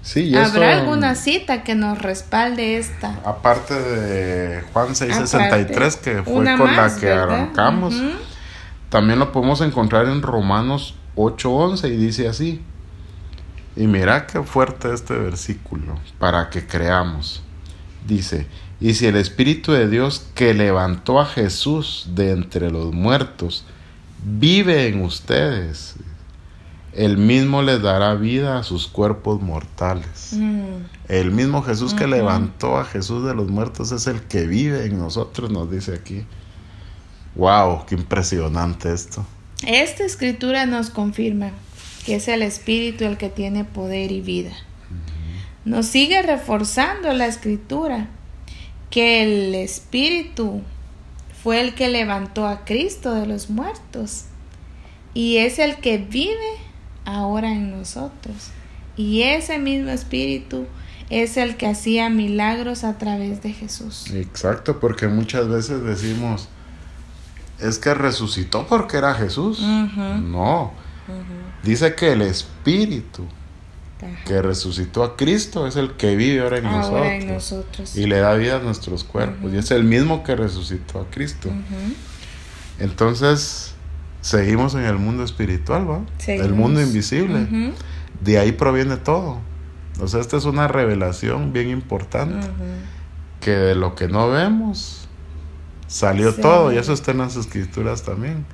Sí, 0.07 0.33
¿Habrá 0.37 0.77
alguna 0.77 1.15
cita 1.15 1.63
que 1.63 1.75
nos 1.75 2.01
respalde 2.01 2.77
esta? 2.77 3.19
Aparte 3.25 3.73
de 3.73 4.61
Juan 4.71 4.95
6:63, 4.95 5.97
que 5.97 6.23
fue 6.23 6.33
con 6.55 6.75
la 6.77 6.95
que 6.97 7.11
arrancamos, 7.11 7.93
también 8.89 9.19
lo 9.19 9.31
podemos 9.31 9.61
encontrar 9.61 10.07
en 10.07 10.21
Romanos 10.21 10.95
8:11 11.15 11.89
y 11.89 11.97
dice 11.97 12.27
así, 12.27 12.61
y 13.75 13.87
mira 13.87 14.25
qué 14.25 14.41
fuerte 14.43 14.93
este 14.93 15.15
versículo 15.15 15.99
para 16.19 16.49
que 16.49 16.65
creamos. 16.65 17.43
Dice, 18.07 18.47
y 18.79 18.93
si 18.93 19.07
el 19.07 19.15
Espíritu 19.15 19.71
de 19.71 19.89
Dios 19.89 20.27
que 20.33 20.53
levantó 20.53 21.19
a 21.19 21.25
Jesús 21.25 22.09
de 22.15 22.31
entre 22.31 22.71
los 22.71 22.93
muertos 22.93 23.65
vive 24.23 24.87
en 24.87 25.01
ustedes, 25.01 25.95
el 26.93 27.17
mismo 27.17 27.61
les 27.61 27.81
dará 27.81 28.15
vida 28.15 28.57
a 28.57 28.63
sus 28.63 28.87
cuerpos 28.87 29.41
mortales. 29.41 30.33
Mm. 30.33 30.85
El 31.07 31.31
mismo 31.31 31.61
Jesús 31.61 31.93
que 31.93 32.07
levantó 32.07 32.77
a 32.77 32.85
Jesús 32.85 33.25
de 33.25 33.35
los 33.35 33.49
muertos 33.49 33.91
es 33.91 34.07
el 34.07 34.21
que 34.21 34.47
vive 34.47 34.85
en 34.85 34.97
nosotros, 34.97 35.51
nos 35.51 35.69
dice 35.69 35.93
aquí. 35.93 36.25
¡Wow! 37.37 37.85
¡Qué 37.85 37.93
impresionante 37.93 38.91
esto! 38.91 39.23
Esta 39.65 40.03
escritura 40.03 40.65
nos 40.65 40.89
confirma 40.89 41.51
que 42.03 42.15
es 42.15 42.27
el 42.27 42.41
Espíritu 42.41 43.05
el 43.05 43.17
que 43.17 43.29
tiene 43.29 43.63
poder 43.63 44.11
y 44.11 44.21
vida. 44.21 44.53
Nos 45.63 45.85
sigue 45.85 46.21
reforzando 46.23 47.13
la 47.13 47.27
escritura 47.27 48.07
que 48.89 49.21
el 49.21 49.53
Espíritu 49.53 50.61
fue 51.43 51.61
el 51.61 51.75
que 51.75 51.89
levantó 51.89 52.47
a 52.47 52.65
Cristo 52.65 53.13
de 53.13 53.27
los 53.27 53.51
muertos 53.51 54.25
y 55.13 55.37
es 55.37 55.59
el 55.59 55.75
que 55.75 55.99
vive 55.99 56.57
ahora 57.05 57.51
en 57.51 57.69
nosotros. 57.69 58.49
Y 58.95 59.21
ese 59.21 59.59
mismo 59.59 59.91
Espíritu 59.91 60.65
es 61.11 61.37
el 61.37 61.55
que 61.55 61.67
hacía 61.67 62.09
milagros 62.09 62.83
a 62.83 62.97
través 62.97 63.43
de 63.43 63.53
Jesús. 63.53 64.09
Exacto, 64.11 64.79
porque 64.79 65.07
muchas 65.07 65.47
veces 65.47 65.83
decimos, 65.83 66.49
es 67.59 67.79
que 67.79 67.93
resucitó 67.93 68.67
porque 68.67 68.97
era 68.97 69.13
Jesús. 69.13 69.59
No, 69.61 70.73
Dice 71.63 71.95
que 71.95 72.13
el 72.13 72.21
Espíritu 72.21 73.25
que 74.25 74.41
resucitó 74.41 75.03
a 75.03 75.17
Cristo 75.17 75.65
es 75.65 75.75
el 75.75 75.93
que 75.93 76.15
vive 76.15 76.41
ahora 76.41 76.59
en, 76.59 77.27
nosotros, 77.27 77.95
y 77.95 78.05
le 78.05 78.19
da 78.19 78.35
vida 78.35 78.57
a 78.57 78.59
nuestros 78.59 79.03
cuerpos. 79.03 79.51
Y 79.53 79.57
es 79.57 79.71
el 79.71 79.83
mismo 79.83 80.23
que 80.23 80.35
resucitó 80.35 80.99
a 80.99 81.09
Cristo. 81.09 81.49
Entonces, 82.79 83.73
seguimos 84.21 84.75
en 84.75 84.83
el 84.83 84.97
mundo 84.97 85.23
espiritual, 85.23 85.89
¿va? 85.89 86.01
El 86.27 86.53
mundo 86.53 86.81
invisible. 86.81 87.73
De 88.21 88.37
ahí 88.37 88.51
proviene 88.51 88.97
todo. 88.97 89.39
O 89.99 90.07
sea, 90.07 90.21
esta 90.21 90.37
es 90.37 90.45
una 90.45 90.67
revelación 90.67 91.53
bien 91.53 91.69
importante. 91.69 92.47
Que 93.41 93.51
de 93.51 93.75
lo 93.75 93.95
que 93.95 94.07
no 94.07 94.29
vemos 94.29 95.06
salió 95.87 96.33
todo. 96.35 96.71
Y 96.71 96.77
eso 96.77 96.93
está 96.93 97.11
en 97.11 97.19
las 97.19 97.35
escrituras 97.35 98.03
también. 98.03 98.45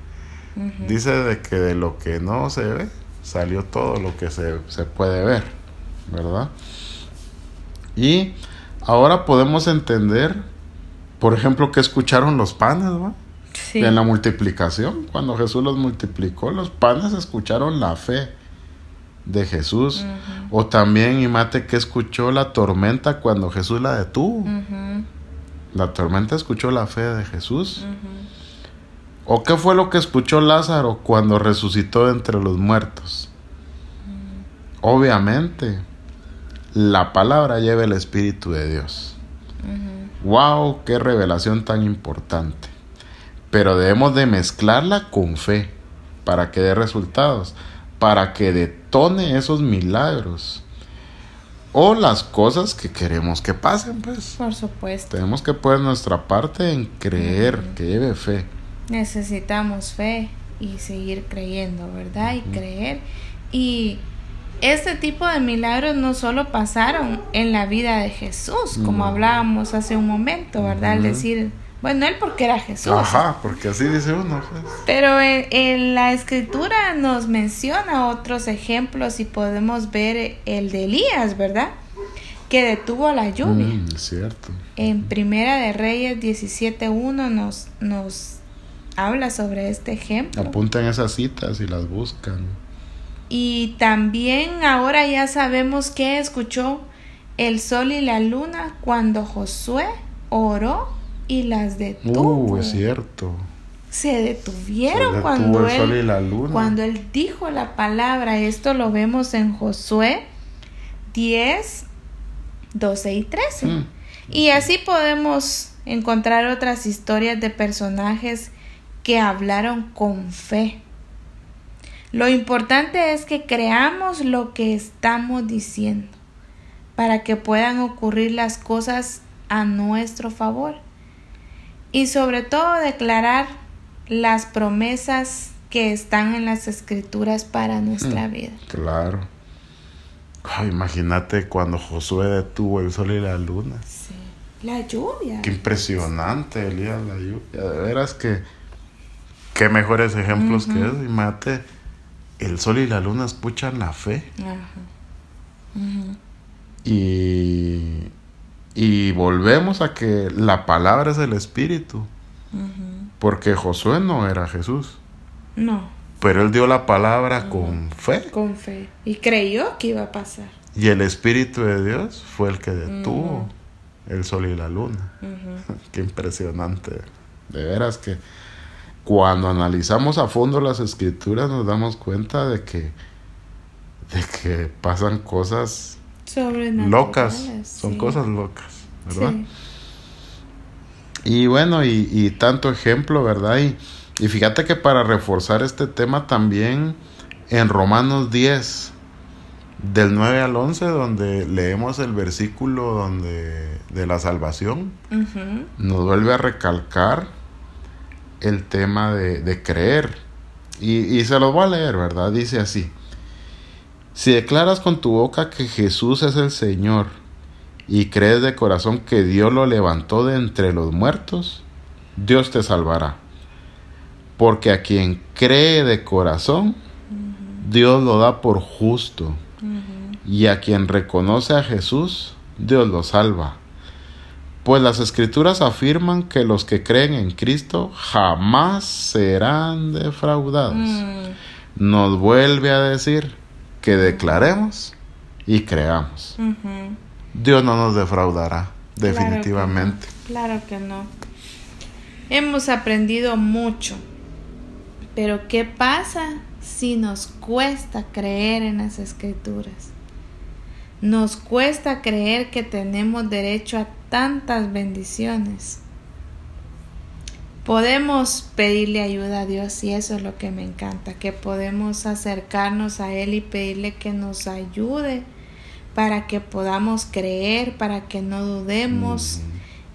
Dice 0.86 1.10
de 1.10 1.40
que 1.40 1.56
de 1.56 1.74
lo 1.74 1.98
que 1.98 2.20
no 2.20 2.48
se 2.48 2.62
ve, 2.62 2.88
salió 3.22 3.64
todo 3.64 3.96
lo 3.96 4.16
que 4.16 4.30
se, 4.30 4.84
puede 4.84 5.24
ver, 5.24 5.42
¿verdad? 6.12 6.50
Y 7.96 8.34
ahora 8.82 9.24
podemos 9.24 9.66
entender, 9.66 10.42
por 11.18 11.34
ejemplo, 11.34 11.72
que 11.72 11.80
escucharon 11.80 12.36
los 12.36 12.54
panes, 12.54 12.90
¿va? 12.90 13.14
En 13.74 13.94
la 13.96 14.02
multiplicación, 14.02 15.06
cuando 15.10 15.36
Jesús 15.36 15.64
los 15.64 15.76
multiplicó, 15.76 16.52
los 16.52 16.70
panes 16.70 17.12
escucharon 17.12 17.80
la 17.80 17.96
fe 17.96 18.28
de 19.24 19.46
Jesús. 19.46 20.04
O 20.50 20.66
también, 20.66 21.20
y 21.20 21.26
mate, 21.26 21.66
que 21.66 21.76
escuchó 21.76 22.30
la 22.30 22.52
tormenta 22.52 23.20
cuando 23.20 23.50
Jesús 23.50 23.80
la 23.80 23.96
detuvo. 23.96 24.44
La 25.74 25.92
tormenta 25.92 26.36
escuchó 26.36 26.70
la 26.70 26.86
fe 26.86 27.02
de 27.02 27.24
Jesús. 27.24 27.84
¿O 29.26 29.42
qué 29.42 29.56
fue 29.56 29.74
lo 29.74 29.90
que 29.90 29.98
escuchó 29.98 30.40
Lázaro 30.40 31.00
cuando 31.02 31.40
resucitó 31.40 32.08
entre 32.10 32.40
los 32.40 32.58
muertos? 32.58 33.28
Obviamente, 34.80 35.80
la 36.74 37.12
palabra 37.12 37.58
lleva 37.58 37.84
el 37.84 37.92
Espíritu 37.92 38.52
de 38.52 38.70
Dios. 38.70 39.16
¡Wow! 40.22 40.84
¡Qué 40.84 40.98
revelación 40.98 41.64
tan 41.64 41.82
importante! 41.82 42.68
Pero 43.50 43.76
debemos 43.76 44.14
de 44.14 44.26
mezclarla 44.26 45.10
con 45.10 45.36
fe 45.36 45.72
para 46.24 46.50
que 46.50 46.60
dé 46.60 46.74
resultados, 46.74 47.54
para 47.98 48.32
que 48.32 48.52
detone 48.52 49.36
esos 49.36 49.60
milagros 49.60 50.63
o 51.76 51.94
las 51.94 52.22
cosas 52.22 52.72
que 52.72 52.90
queremos 52.90 53.42
que 53.42 53.52
pasen, 53.52 54.00
pues. 54.00 54.36
Por 54.38 54.54
supuesto. 54.54 55.16
Tenemos 55.16 55.42
que 55.42 55.52
poner 55.52 55.80
nuestra 55.80 56.26
parte 56.28 56.72
en 56.72 56.86
creer, 57.00 57.60
que 57.74 57.84
lleve 57.84 58.14
fe. 58.14 58.44
Necesitamos 58.88 59.92
fe 59.92 60.30
y 60.60 60.78
seguir 60.78 61.24
creyendo, 61.28 61.92
¿verdad? 61.92 62.34
Y 62.34 62.40
creer. 62.42 63.00
Y 63.50 63.98
este 64.60 64.94
tipo 64.94 65.26
de 65.26 65.40
milagros 65.40 65.96
no 65.96 66.14
solo 66.14 66.52
pasaron 66.52 67.20
en 67.32 67.50
la 67.50 67.66
vida 67.66 67.98
de 67.98 68.10
Jesús, 68.10 68.78
como 68.84 69.04
hablábamos 69.04 69.74
hace 69.74 69.96
un 69.96 70.06
momento, 70.06 70.62
¿verdad? 70.62 70.92
Al 70.92 71.02
decir, 71.02 71.50
Bueno, 71.84 72.06
él 72.06 72.14
porque 72.18 72.46
era 72.46 72.58
Jesús. 72.58 72.94
Ajá, 72.94 73.36
porque 73.42 73.68
así 73.68 73.84
dice 73.84 74.14
uno. 74.14 74.42
Pues. 74.50 74.62
Pero 74.86 75.20
en, 75.20 75.94
la 75.94 76.14
escritura 76.14 76.94
nos 76.94 77.28
menciona 77.28 78.08
otros 78.08 78.48
ejemplos 78.48 79.20
y 79.20 79.26
podemos 79.26 79.90
ver 79.90 80.38
el 80.46 80.70
de 80.70 80.84
Elías, 80.84 81.36
¿verdad? 81.36 81.72
Que 82.48 82.64
detuvo 82.64 83.12
la 83.12 83.28
lluvia. 83.28 83.66
Mm, 83.66 83.98
cierto. 83.98 84.48
En 84.76 85.02
Primera 85.02 85.58
de 85.58 85.74
Reyes 85.74 86.18
17.1 86.20 87.28
nos, 87.28 87.68
nos 87.80 88.36
habla 88.96 89.28
sobre 89.28 89.68
este 89.68 89.92
ejemplo. 89.92 90.40
Apuntan 90.40 90.86
esas 90.86 91.12
citas 91.12 91.60
y 91.60 91.66
las 91.66 91.86
buscan. 91.86 92.46
Y 93.28 93.76
también 93.78 94.64
ahora 94.64 95.06
ya 95.06 95.26
sabemos 95.26 95.90
que 95.90 96.18
escuchó 96.18 96.80
el 97.36 97.60
sol 97.60 97.92
y 97.92 98.00
la 98.00 98.20
luna 98.20 98.74
cuando 98.80 99.26
Josué 99.26 99.84
oró 100.30 101.03
y 101.28 101.44
las 101.44 101.78
detuvo. 101.78 102.34
Uh, 102.34 102.56
es 102.58 102.70
cierto. 102.70 103.34
Se 103.90 104.22
detuvieron 104.22 105.22
cuando 105.22 105.68
él, 105.68 106.48
cuando 106.52 106.82
él 106.82 107.06
dijo 107.12 107.50
la 107.50 107.76
palabra. 107.76 108.38
Esto 108.38 108.74
lo 108.74 108.90
vemos 108.90 109.34
en 109.34 109.52
Josué 109.52 110.24
10, 111.14 111.86
12 112.74 113.14
y 113.14 113.22
13. 113.22 113.66
Mm. 113.66 113.86
Y 114.30 114.48
así 114.50 114.78
podemos 114.78 115.72
encontrar 115.86 116.46
otras 116.46 116.86
historias 116.86 117.40
de 117.40 117.50
personajes 117.50 118.50
que 119.04 119.20
hablaron 119.20 119.90
con 119.94 120.32
fe. 120.32 120.80
Lo 122.10 122.28
importante 122.28 123.12
es 123.12 123.24
que 123.24 123.44
creamos 123.44 124.24
lo 124.24 124.54
que 124.54 124.74
estamos 124.74 125.46
diciendo 125.46 126.08
para 126.96 127.22
que 127.22 127.36
puedan 127.36 127.80
ocurrir 127.80 128.32
las 128.32 128.56
cosas 128.56 129.22
a 129.48 129.64
nuestro 129.64 130.30
favor 130.30 130.76
y 131.94 132.08
sobre 132.08 132.42
todo 132.42 132.74
declarar 132.80 133.46
las 134.08 134.46
promesas 134.46 135.52
que 135.70 135.92
están 135.92 136.34
en 136.34 136.44
las 136.44 136.66
escrituras 136.66 137.44
para 137.44 137.80
nuestra 137.80 138.26
mm, 138.26 138.32
vida. 138.32 138.52
Claro. 138.66 139.20
imagínate 140.68 141.46
cuando 141.48 141.78
Josué 141.78 142.26
detuvo 142.26 142.80
el 142.80 142.90
sol 142.90 143.12
y 143.12 143.20
la 143.20 143.38
luna. 143.38 143.76
Sí. 143.86 144.12
La 144.64 144.84
lluvia. 144.84 145.40
Qué 145.40 145.50
impresionante, 145.50 146.66
Elías, 146.66 147.00
la 147.00 147.14
lluvia. 147.14 147.70
De 147.70 147.80
veras 147.82 148.12
que. 148.14 148.42
Qué 149.54 149.68
mejores 149.68 150.16
ejemplos 150.16 150.66
que 150.66 150.72
eso. 150.72 151.00
Imagínate, 151.04 151.62
el 152.40 152.58
sol 152.58 152.78
y 152.78 152.88
la 152.88 152.98
luna 152.98 153.24
escuchan 153.24 153.78
la 153.78 153.92
fe. 153.92 154.32
Ajá. 154.40 154.80
Y 156.82 158.08
y 158.74 159.12
volvemos 159.12 159.80
a 159.80 159.94
que 159.94 160.30
la 160.34 160.66
palabra 160.66 161.12
es 161.12 161.18
el 161.18 161.32
Espíritu. 161.32 162.04
Porque 163.18 163.54
Josué 163.54 164.00
no 164.00 164.28
era 164.28 164.46
Jesús. 164.46 164.98
No. 165.56 165.88
Pero 166.20 166.42
él 166.42 166.52
dio 166.52 166.66
la 166.66 166.86
palabra 166.86 167.48
con 167.48 167.90
fe. 167.90 168.30
Con 168.30 168.56
fe. 168.56 168.88
Y 169.04 169.16
creyó 169.16 169.78
que 169.78 169.88
iba 169.88 170.02
a 170.02 170.12
pasar. 170.12 170.48
Y 170.76 170.88
el 170.88 171.00
Espíritu 171.00 171.62
de 171.62 171.84
Dios 171.84 172.22
fue 172.22 172.48
el 172.48 172.58
que 172.58 172.72
detuvo 172.72 173.48
el 174.08 174.24
sol 174.24 174.46
y 174.46 174.56
la 174.56 174.68
luna. 174.68 175.12
Qué 175.92 176.00
impresionante. 176.00 177.00
De 177.48 177.64
veras 177.64 177.98
que 177.98 178.18
cuando 179.04 179.48
analizamos 179.48 180.18
a 180.18 180.28
fondo 180.28 180.60
las 180.60 180.80
escrituras 180.80 181.48
nos 181.48 181.66
damos 181.66 181.96
cuenta 181.96 182.48
de 182.48 182.64
que, 182.64 182.90
de 184.12 184.24
que 184.42 184.72
pasan 184.80 185.18
cosas 185.18 185.98
locas, 186.88 187.50
son 187.64 187.96
cosas 187.96 188.26
locas, 188.26 188.84
¿verdad? 189.06 189.34
Y 191.24 191.46
bueno, 191.46 191.84
y, 191.84 192.30
tanto 192.38 192.70
ejemplo, 192.70 193.24
¿verdad? 193.24 193.58
Y, 193.58 193.76
y 194.22 194.28
fíjate 194.28 194.64
que 194.64 194.76
para 194.76 195.02
reforzar 195.02 195.62
este 195.62 195.86
tema 195.86 196.26
también 196.26 196.94
en 197.50 197.68
Romanos 197.68 198.30
10, 198.30 198.92
del 199.92 200.14
9 200.14 200.40
al 200.40 200.56
11, 200.56 200.86
donde 200.86 201.46
leemos 201.46 201.98
el 201.98 202.12
versículo 202.12 202.94
donde, 202.94 203.78
de 203.90 204.06
la 204.06 204.18
salvación, 204.18 204.92
nos 205.78 206.04
vuelve 206.04 206.32
a 206.32 206.38
recalcar 206.38 207.26
el 208.40 208.64
tema 208.64 209.14
de, 209.14 209.42
de 209.42 209.62
creer. 209.62 210.16
Y, 210.80 211.18
y, 211.18 211.24
se 211.24 211.38
los 211.38 211.52
voy 211.52 211.64
a 211.64 211.68
leer, 211.68 211.96
¿verdad? 211.96 212.32
Dice 212.32 212.60
así. 212.60 212.90
Si 214.14 214.32
declaras 214.32 214.78
con 214.78 215.00
tu 215.00 215.10
boca 215.10 215.50
que 215.50 215.66
Jesús 215.66 216.22
es 216.22 216.36
el 216.36 216.52
Señor 216.52 217.06
y 217.88 218.06
crees 218.06 218.42
de 218.42 218.54
corazón 218.54 219.00
que 219.00 219.24
Dios 219.24 219.52
lo 219.52 219.66
levantó 219.66 220.24
de 220.24 220.36
entre 220.36 220.72
los 220.72 220.92
muertos, 220.92 221.64
Dios 222.16 222.52
te 222.52 222.62
salvará. 222.62 223.16
Porque 224.36 224.70
a 224.70 224.82
quien 224.82 225.20
cree 225.34 225.82
de 225.82 226.04
corazón, 226.04 226.76
Dios 227.68 228.04
lo 228.04 228.18
da 228.18 228.40
por 228.40 228.60
justo. 228.60 229.34
Y 230.24 230.46
a 230.46 230.60
quien 230.60 230.86
reconoce 230.86 231.54
a 231.54 231.64
Jesús, 231.64 232.34
Dios 232.56 232.88
lo 232.88 233.02
salva. 233.02 233.56
Pues 234.62 234.80
las 234.80 235.00
escrituras 235.00 235.60
afirman 235.60 236.22
que 236.22 236.44
los 236.44 236.64
que 236.64 236.84
creen 236.84 237.14
en 237.14 237.32
Cristo 237.32 237.90
jamás 237.94 238.84
serán 238.84 239.92
defraudados. 239.92 240.76
Mm. 240.76 241.24
Nos 241.76 242.18
vuelve 242.18 242.70
a 242.70 242.80
decir, 242.80 243.34
que 243.84 243.98
declaremos 243.98 244.94
y 245.46 245.60
creamos. 245.60 246.38
Dios 247.34 247.62
no 247.62 247.76
nos 247.76 247.94
defraudará, 247.94 248.70
definitivamente. 248.96 250.06
Claro 250.26 250.62
que, 250.66 250.78
no. 250.78 251.04
Hemos 252.30 252.70
aprendido 252.70 253.36
mucho, 253.36 253.96
pero 255.14 255.48
¿qué 255.48 255.66
pasa 255.66 256.38
si 256.62 256.96
nos 256.96 257.26
cuesta 257.26 258.06
creer 258.10 258.62
en 258.62 258.78
las 258.78 258.98
escrituras? 258.98 259.90
Nos 261.02 261.36
cuesta 261.36 262.00
creer 262.00 262.50
que 262.50 262.62
tenemos 262.62 263.28
derecho 263.28 263.76
a 263.76 263.88
tantas 264.08 264.72
bendiciones 264.72 265.80
podemos 267.64 268.46
pedirle 268.54 269.02
ayuda 269.02 269.40
a 269.40 269.46
Dios 269.46 269.82
y 269.84 269.92
eso 269.92 270.16
es 270.16 270.22
lo 270.22 270.36
que 270.36 270.50
me 270.50 270.62
encanta, 270.62 271.14
que 271.14 271.32
podemos 271.32 272.06
acercarnos 272.06 273.00
a 273.00 273.12
Él 273.12 273.34
y 273.34 273.40
pedirle 273.40 273.94
que 273.94 274.12
nos 274.12 274.46
ayude 274.46 275.22
para 275.94 276.26
que 276.26 276.40
podamos 276.40 277.06
creer, 277.10 277.76
para 277.76 278.06
que 278.06 278.20
no 278.20 278.44
dudemos 278.44 279.40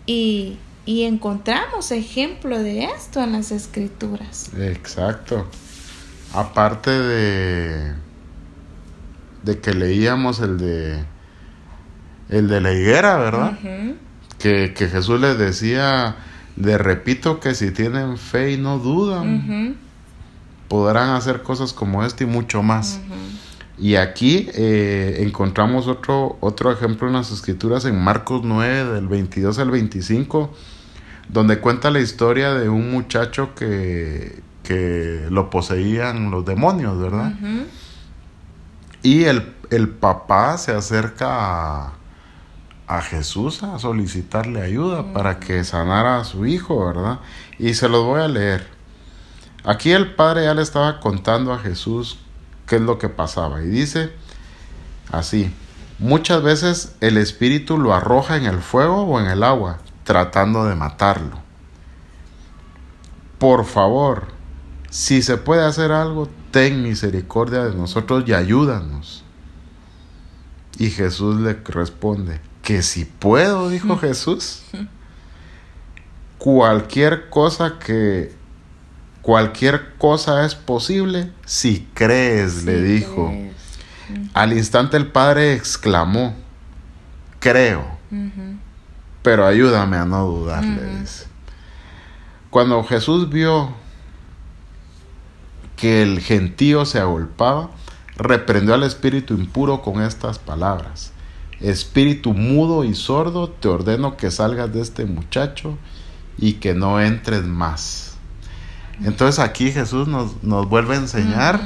y, 0.06 0.58
y 0.86 1.04
encontramos 1.04 1.92
ejemplo 1.92 2.58
de 2.58 2.86
esto 2.86 3.22
en 3.22 3.34
las 3.34 3.52
escrituras. 3.52 4.50
Exacto. 4.58 5.48
Aparte 6.34 6.92
de, 6.92 7.94
de 9.44 9.60
que 9.60 9.74
leíamos 9.74 10.40
el 10.40 10.58
de 10.58 11.04
el 12.30 12.48
de 12.48 12.62
la 12.62 12.72
higuera, 12.72 13.18
¿verdad? 13.18 13.58
que, 14.38 14.74
que 14.76 14.88
Jesús 14.88 15.20
les 15.20 15.38
decía 15.38 16.16
de 16.60 16.78
repito 16.78 17.40
que 17.40 17.56
si 17.56 17.72
tienen 17.72 18.18
fe 18.18 18.52
y 18.52 18.58
no 18.58 18.78
dudan, 18.80 19.78
podrán 20.68 21.12
hacer 21.12 21.42
cosas 21.42 21.74
como 21.74 22.04
este 22.06 22.26
y 22.26 22.28
mucho 22.28 22.62
más. 22.62 23.00
Y 23.78 23.96
aquí 23.96 24.50
eh, 24.54 25.20
encontramos 25.22 25.88
otro, 25.88 26.38
otro 26.42 26.70
ejemplo 26.70 27.08
en 27.08 27.14
las 27.14 27.32
escrituras 27.32 27.86
en 27.86 27.98
Marcos 27.98 28.42
9, 28.44 28.94
del 28.94 29.08
22 29.08 29.58
al 29.58 29.72
25, 29.72 30.54
donde 31.30 31.60
cuenta 31.60 31.92
la 31.92 32.02
historia 32.02 32.54
de 32.54 32.68
un 32.68 32.92
muchacho 32.92 33.56
que, 33.56 34.42
que 34.64 35.28
lo 35.30 35.50
poseían 35.50 36.30
los 36.30 36.46
demonios, 36.46 37.00
¿verdad? 37.00 37.32
Y 39.02 39.24
el, 39.24 39.54
el 39.70 39.88
papá 39.88 40.58
se 40.58 40.74
acerca 40.74 41.28
a, 41.30 41.94
a 42.90 43.04
Jesús 43.04 43.62
a 43.62 43.78
solicitarle 43.78 44.64
ayuda 44.64 45.14
para 45.14 45.40
que 45.40 45.64
sanara 45.64 46.20
a 46.20 46.24
su 46.24 46.48
hijo, 46.48 46.88
¿verdad? 46.88 47.20
Y 47.60 47.76
se 47.76 47.88
los 47.88 48.04
voy 48.04 48.20
a 48.20 48.28
leer. 48.28 48.68
Aquí 49.64 49.92
el 49.92 50.16
padre 50.16 50.46
ya 50.46 50.56
le 50.56 50.64
estaba 50.64 51.00
contando 51.00 51.54
a 51.54 51.60
Jesús 51.60 52.18
qué 52.66 52.78
es 52.78 52.82
lo 52.82 52.98
que 52.98 53.08
pasaba 53.08 53.62
y 53.62 53.68
dice 53.68 54.12
así, 55.12 55.54
muchas 56.00 56.42
veces 56.42 56.96
el 57.00 57.18
espíritu 57.18 57.78
lo 57.78 57.94
arroja 57.94 58.38
en 58.38 58.46
el 58.46 58.60
fuego 58.60 59.04
o 59.04 59.20
en 59.20 59.28
el 59.28 59.44
agua, 59.44 59.78
tratando 60.04 60.66
de 60.66 60.74
matarlo. 60.74 61.38
Por 63.38 63.66
favor, 63.66 64.30
si 64.90 65.22
se 65.22 65.38
puede 65.38 65.64
hacer 65.64 65.92
algo, 65.92 66.28
ten 66.50 66.82
misericordia 66.82 67.66
de 67.66 67.76
nosotros 67.76 68.24
y 68.26 68.34
ayúdanos. 68.34 69.24
Y 70.80 70.90
Jesús 70.90 71.40
le 71.40 71.54
responde, 71.54 72.49
que 72.70 72.84
si 72.84 73.04
puedo, 73.04 73.68
dijo 73.70 73.98
Jesús. 73.98 74.62
Cualquier 76.38 77.28
cosa 77.32 77.80
que 77.80 78.32
cualquier 79.24 79.96
cosa 79.98 80.46
es 80.46 80.54
posible 80.54 81.32
si 81.48 81.88
crees, 81.96 82.66
le 82.66 82.80
dijo. 82.80 83.34
Al 84.36 84.54
instante 84.54 84.98
el 84.98 85.08
padre 85.08 85.56
exclamó, 85.56 86.36
creo, 87.40 87.88
pero 89.24 89.48
ayúdame 89.48 89.98
a 89.98 90.06
no 90.06 90.28
dudar, 90.28 90.64
le 90.64 91.00
dice. 91.00 91.26
Cuando 92.52 92.84
Jesús 92.84 93.32
vio 93.32 93.74
que 95.76 96.04
el 96.04 96.20
gentío 96.20 96.86
se 96.86 97.00
agolpaba, 97.00 97.72
reprendió 98.16 98.76
al 98.76 98.84
espíritu 98.84 99.34
impuro 99.34 99.82
con 99.82 100.04
estas 100.04 100.38
palabras. 100.38 101.14
Espíritu 101.62 102.34
mudo 102.34 102.84
y 102.84 102.96
sordo, 102.96 103.50
te 103.50 103.68
ordeno 103.68 104.18
que 104.18 104.32
salgas 104.32 104.74
de 104.74 104.82
este 104.82 105.06
muchacho 105.06 105.78
y 106.38 106.54
que 106.54 106.74
no 106.74 107.02
entres 107.02 107.44
más. 107.46 108.16
Entonces 109.04 109.40
aquí 109.40 109.72
Jesús 109.72 110.08
nos, 110.08 110.44
nos 110.44 110.68
vuelve 110.68 110.96
a 110.96 111.00
enseñar 111.00 111.60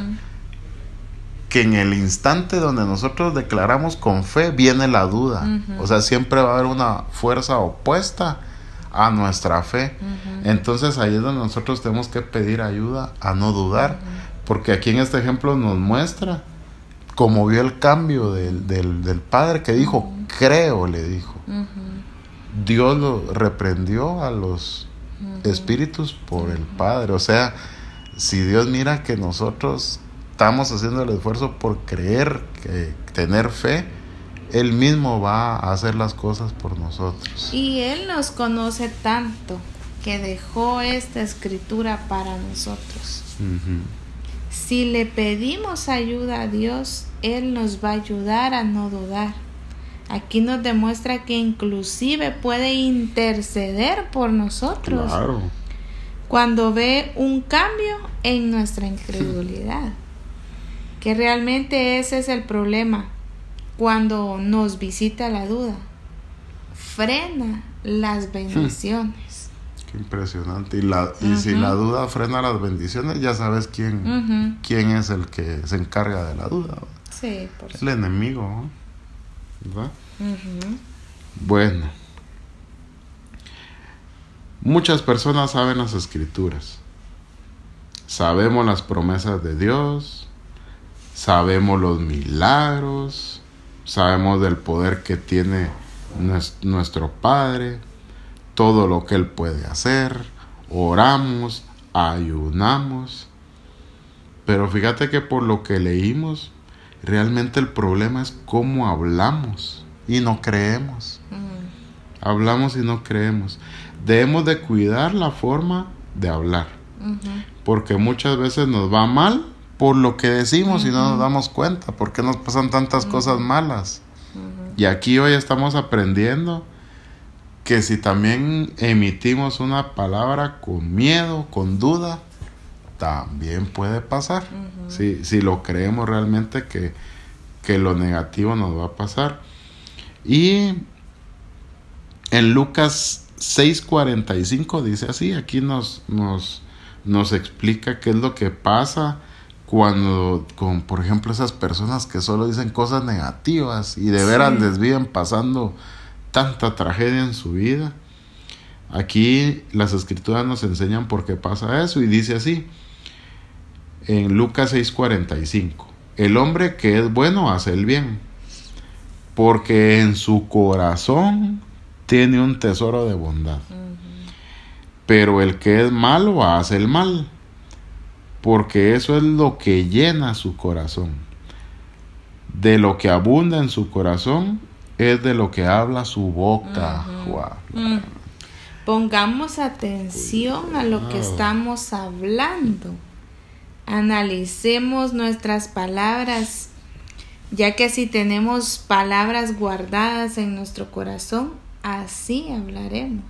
que 1.53 1.61
en 1.61 1.73
el 1.75 1.93
instante 1.93 2.59
donde 2.59 2.83
nosotros 2.83 3.35
declaramos 3.35 3.95
con 3.95 4.23
fe 4.23 4.49
viene 4.49 4.87
la 4.87 5.03
duda. 5.03 5.47
O 5.79 5.85
sea, 5.85 6.01
siempre 6.01 6.41
va 6.41 6.49
a 6.49 6.53
haber 6.55 6.65
una 6.65 7.03
fuerza 7.11 7.59
opuesta 7.59 8.39
a 8.91 9.11
nuestra 9.11 9.61
fe. 9.61 9.95
Entonces 10.43 10.97
ahí 10.97 11.13
es 11.13 11.21
donde 11.21 11.43
nosotros 11.43 11.83
tenemos 11.83 12.07
que 12.07 12.21
pedir 12.21 12.61
ayuda 12.63 13.13
a 13.19 13.35
no 13.35 13.51
dudar. 13.51 13.99
Porque 14.45 14.71
aquí 14.71 14.89
en 14.89 14.97
este 14.97 15.19
ejemplo 15.19 15.55
nos 15.55 15.77
muestra 15.77 16.43
como 17.15 17.45
vio 17.45 17.61
el 17.61 17.79
cambio 17.79 18.31
del, 18.31 18.67
del, 18.67 19.21
padre 19.21 19.61
que 19.61 19.73
dijo, 19.73 20.11
creo, 20.37 20.87
le 20.87 21.03
dijo. 21.03 21.35
Dios 22.65 22.97
lo 22.97 23.33
reprendió 23.33 24.23
a 24.23 24.31
los 24.31 24.87
espíritus 25.43 26.13
por 26.13 26.49
el 26.49 26.61
padre. 26.61 27.13
O 27.13 27.19
sea, 27.19 27.53
si 28.17 28.39
Dios 28.41 28.67
mira 28.67 29.03
que 29.03 29.17
nosotros 29.17 29.99
estamos 30.31 30.71
haciendo 30.71 31.03
el 31.03 31.09
esfuerzo 31.09 31.57
por 31.57 31.79
creer, 31.79 32.43
que, 32.61 32.93
tener 33.13 33.49
fe, 33.49 33.85
Él 34.51 34.73
mismo 34.73 35.21
va 35.21 35.55
a 35.55 35.71
hacer 35.71 35.95
las 35.95 36.13
cosas 36.13 36.51
por 36.51 36.79
nosotros. 36.79 37.49
Y 37.53 37.81
Él 37.81 38.07
nos 38.07 38.31
conoce 38.31 38.89
tanto 38.89 39.59
que 40.03 40.17
dejó 40.17 40.81
esta 40.81 41.21
escritura 41.21 42.05
para 42.09 42.37
nosotros. 42.37 43.23
Si 44.53 44.85
le 44.85 45.05
pedimos 45.05 45.89
ayuda 45.89 46.41
a 46.41 46.47
Dios, 46.47 47.07
Él 47.23 47.53
nos 47.53 47.83
va 47.83 47.89
a 47.89 47.93
ayudar 47.93 48.53
a 48.53 48.63
no 48.63 48.89
dudar. 48.89 49.33
Aquí 50.09 50.41
nos 50.41 50.61
demuestra 50.61 51.25
que 51.25 51.35
inclusive 51.35 52.31
puede 52.31 52.73
interceder 52.73 54.09
por 54.11 54.31
nosotros. 54.31 55.11
Claro. 55.11 55.41
Cuando 56.27 56.71
ve 56.71 57.11
un 57.15 57.41
cambio 57.41 57.97
en 58.21 58.51
nuestra 58.51 58.87
incredulidad 58.87 59.91
que 61.03 61.13
realmente 61.13 61.99
ese 61.99 62.19
es 62.19 62.29
el 62.29 62.43
problema 62.43 63.09
cuando 63.77 64.37
nos 64.37 64.79
visita 64.79 65.27
la 65.27 65.45
duda. 65.45 65.75
Frena 66.73 67.61
las 67.83 68.31
bendiciones. 68.31 69.13
Qué 69.93 69.99
impresionante. 69.99 70.77
Y, 70.77 70.81
la, 70.81 71.13
y 71.21 71.35
si 71.35 71.53
la 71.53 71.69
duda 71.71 72.07
frena 72.07 72.41
las 72.41 72.59
bendiciones, 72.59 73.21
ya 73.21 73.35
sabes 73.35 73.67
quién, 73.67 74.57
quién 74.67 74.89
es 74.89 75.11
el 75.11 75.27
que 75.27 75.61
se 75.67 75.75
encarga 75.75 76.23
de 76.25 76.35
la 76.35 76.47
duda. 76.47 76.79
Sí, 77.11 77.47
por 77.59 77.69
El 77.79 77.87
enemigo. 77.87 78.65
¿verdad? 79.61 79.91
Bueno. 81.41 81.85
Muchas 84.61 85.03
personas 85.03 85.51
saben 85.51 85.77
las 85.77 85.93
escrituras. 85.93 86.79
Sabemos 88.07 88.65
las 88.65 88.81
promesas 88.81 89.43
de 89.43 89.55
Dios, 89.55 90.27
sabemos 91.13 91.79
los 91.79 91.99
milagros, 91.99 93.41
sabemos 93.85 94.41
del 94.41 94.57
poder 94.57 95.03
que 95.03 95.17
tiene 95.17 95.69
nuestro 96.63 97.11
Padre, 97.11 97.79
todo 98.53 98.87
lo 98.87 99.05
que 99.05 99.15
Él 99.15 99.27
puede 99.27 99.65
hacer, 99.65 100.25
oramos, 100.69 101.63
ayunamos. 101.93 103.27
Pero 104.45 104.69
fíjate 104.69 105.09
que 105.09 105.21
por 105.21 105.43
lo 105.43 105.63
que 105.63 105.79
leímos, 105.79 106.51
realmente 107.03 107.59
el 107.59 107.69
problema 107.69 108.21
es 108.21 108.37
cómo 108.45 108.87
hablamos 108.87 109.85
y 110.07 110.19
no 110.19 110.41
creemos. 110.41 111.21
Hablamos 112.21 112.75
y 112.75 112.79
no 112.79 113.03
creemos. 113.03 113.59
Debemos 114.05 114.45
de 114.45 114.59
cuidar 114.59 115.13
la 115.13 115.31
forma 115.31 115.87
de 116.15 116.29
hablar. 116.29 116.67
Porque 117.65 117.97
muchas 117.97 118.37
veces 118.37 118.67
nos 118.67 118.93
va 118.93 119.05
mal 119.07 119.45
por 119.77 119.95
lo 119.95 120.15
que 120.15 120.29
decimos 120.29 120.85
y 120.85 120.89
no 120.89 121.09
nos 121.09 121.19
damos 121.19 121.49
cuenta, 121.49 121.91
porque 121.93 122.23
nos 122.23 122.37
pasan 122.37 122.69
tantas 122.69 123.05
cosas 123.05 123.39
malas. 123.39 124.01
Y 124.77 124.85
aquí 124.85 125.19
hoy 125.19 125.33
estamos 125.33 125.75
aprendiendo 125.75 126.65
que 127.63 127.81
si 127.81 127.97
también 127.97 128.73
emitimos 128.77 129.59
una 129.59 129.95
palabra 129.95 130.59
con 130.59 130.93
miedo, 130.93 131.47
con 131.49 131.79
duda, 131.79 132.19
también 132.97 133.65
puede 133.65 134.01
pasar. 134.01 134.43
si, 134.87 135.23
si, 135.23 135.41
lo 135.41 135.63
creemos 135.63 136.07
realmente 136.07 136.65
que, 136.67 136.93
que, 137.61 137.77
lo 137.77 137.95
negativo 137.95 138.55
nos 138.55 138.77
va 138.77 138.85
a 138.85 138.95
pasar. 138.95 139.41
Y 140.25 140.75
en 142.31 142.53
Lucas 142.53 143.27
6:45 143.37 144.81
dice 144.83 145.07
así, 145.09 145.33
aquí 145.33 145.61
nos, 145.61 146.03
nos, 146.07 146.61
nos 147.05 147.31
explica 147.31 147.99
qué 147.99 148.11
es 148.11 148.15
lo 148.17 148.35
que 148.35 148.49
pasa 148.49 149.19
cuando, 149.65 150.45
con, 150.55 150.81
por 150.81 150.99
ejemplo, 150.99 151.31
esas 151.31 151.51
personas 151.51 152.05
que 152.05 152.21
solo 152.21 152.47
dicen 152.47 152.69
cosas 152.69 153.03
negativas 153.05 153.97
y 153.97 154.05
de 154.05 154.23
veras 154.23 154.59
les 154.59 154.77
viven 154.77 155.05
pasando 155.05 155.73
tanta 156.33 156.75
tragedia 156.75 157.23
en 157.23 157.33
su 157.33 157.53
vida. 157.53 157.93
Aquí 158.89 159.63
las 159.71 159.93
escrituras 159.93 160.45
nos 160.45 160.65
enseñan 160.65 161.07
por 161.07 161.23
qué 161.23 161.37
pasa 161.37 161.81
eso 161.81 162.01
y 162.01 162.07
dice 162.07 162.35
así, 162.35 162.67
en 164.07 164.35
Lucas 164.35 164.73
6:45, 164.73 165.87
el 166.17 166.35
hombre 166.35 166.75
que 166.75 166.99
es 166.99 167.13
bueno 167.13 167.49
hace 167.49 167.71
el 167.71 167.85
bien, 167.85 168.19
porque 169.33 170.01
en 170.01 170.17
su 170.17 170.49
corazón 170.49 171.61
tiene 172.07 172.41
un 172.41 172.59
tesoro 172.59 173.05
de 173.05 173.13
bondad, 173.13 173.59
pero 175.05 175.41
el 175.41 175.57
que 175.57 175.85
es 175.85 175.91
malo 175.93 176.43
hace 176.43 176.75
el 176.75 176.89
mal 176.89 177.29
porque 178.43 178.93
eso 178.93 179.15
es 179.15 179.23
lo 179.23 179.57
que 179.57 179.87
llena 179.87 180.35
su 180.35 180.57
corazón. 180.57 181.11
De 182.53 182.77
lo 182.77 182.97
que 182.97 183.09
abunda 183.09 183.57
en 183.59 183.69
su 183.69 183.89
corazón 183.89 184.59
es 184.97 185.23
de 185.23 185.33
lo 185.33 185.51
que 185.51 185.65
habla 185.65 186.05
su 186.05 186.31
boca. 186.31 187.05
Mm. 187.73 187.97
Pongamos 188.85 189.59
atención 189.59 190.75
a 190.75 190.83
lo 190.83 191.09
que 191.09 191.19
estamos 191.19 191.93
hablando. 191.93 192.93
Analicemos 193.85 195.13
nuestras 195.13 195.67
palabras, 195.67 196.69
ya 197.51 197.75
que 197.75 197.89
si 197.89 198.07
tenemos 198.07 198.77
palabras 198.77 199.57
guardadas 199.57 200.37
en 200.37 200.55
nuestro 200.55 200.91
corazón, 200.91 201.53
así 201.81 202.49
hablaremos. 202.51 203.23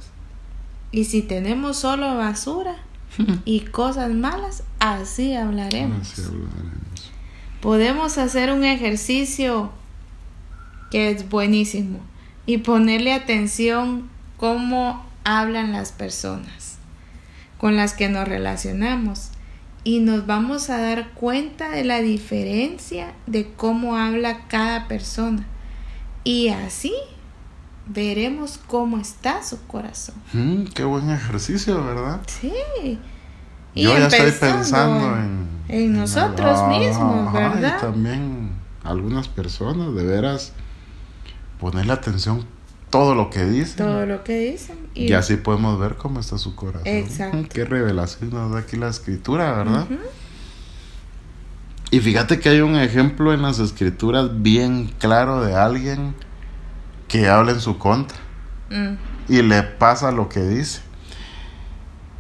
Y 0.92 1.06
si 1.06 1.22
tenemos 1.22 1.78
solo 1.78 2.18
basura, 2.18 2.76
y 3.46 3.62
cosas 3.62 4.12
malas, 4.12 4.64
así 4.80 5.36
hablaremos. 5.36 6.14
Podemos 7.62 8.18
hacer 8.18 8.52
un 8.52 8.64
ejercicio 8.64 9.72
que 10.94 11.10
es 11.10 11.28
buenísimo 11.28 11.98
y 12.46 12.60
ponerle 12.60 13.14
atención 13.14 14.12
cómo 14.38 15.04
hablan 15.24 15.72
las 15.72 15.92
personas 15.92 16.78
con 17.58 17.76
las 17.76 17.94
que 17.94 18.10
nos 18.10 18.28
relacionamos 18.28 19.32
y 19.84 20.02
nos 20.02 20.28
vamos 20.28 20.70
a 20.70 20.78
dar 20.78 21.10
cuenta 21.14 21.72
de 21.72 21.84
la 21.84 22.02
diferencia 22.02 23.16
de 23.26 23.52
cómo 23.54 23.98
habla 23.98 24.46
cada 24.48 24.88
persona 24.88 25.48
y 26.24 26.50
así 26.50 26.94
veremos 27.88 28.60
cómo 28.68 29.00
está 29.00 29.42
su 29.42 29.66
corazón. 29.66 30.14
Mm, 30.34 30.66
qué 30.76 30.84
buen 30.84 31.10
ejercicio, 31.10 31.84
¿verdad? 31.84 32.22
Sí. 32.28 32.54
Y 33.74 33.82
Yo 33.82 33.98
ya 33.98 34.06
estoy 34.06 34.32
pensando 34.32 35.18
en, 35.18 35.48
en 35.70 35.94
nosotros 35.94 36.68
mismos, 36.68 37.34
¿verdad? 37.34 37.78
Y 37.80 37.82
también 37.82 38.52
algunas 38.84 39.28
personas, 39.28 39.96
de 39.96 40.04
veras, 40.04 40.54
ponerle 41.64 41.94
atención 41.94 42.46
todo 42.90 43.16
lo 43.16 43.30
que 43.30 43.46
dicen. 43.46 43.78
Todo 43.78 44.06
lo 44.06 44.22
que 44.26 44.52
dicen. 44.52 44.78
Y, 44.94 45.14
así 45.14 45.38
podemos 45.38 45.80
ver 45.80 45.96
cómo 45.96 46.20
está 46.20 46.38
su 46.38 46.56
corazón. 46.56 46.86
Exacto. 46.86 47.38
Qué 47.50 47.64
revelación 47.64 48.32
nos 48.32 48.52
da 48.52 48.60
aquí 48.60 48.76
la 48.76 48.90
escritura, 48.90 49.54
¿verdad? 49.54 49.88
Y 51.90 52.02
fíjate 52.02 52.42
que 52.42 52.50
hay 52.50 52.60
un 52.60 52.76
ejemplo 52.76 53.34
en 53.34 53.44
las 53.44 53.60
escrituras 53.60 54.42
bien 54.42 54.94
claro 55.00 55.42
de 55.42 55.56
alguien 55.56 56.14
que 57.08 57.30
habla 57.30 57.54
en 57.54 57.62
su 57.62 57.78
contra. 57.78 58.18
Mm. 58.70 58.96
Y 59.30 59.42
le 59.42 59.64
pasa 59.64 60.12
lo 60.12 60.28
que 60.28 60.42
dice. 60.42 60.82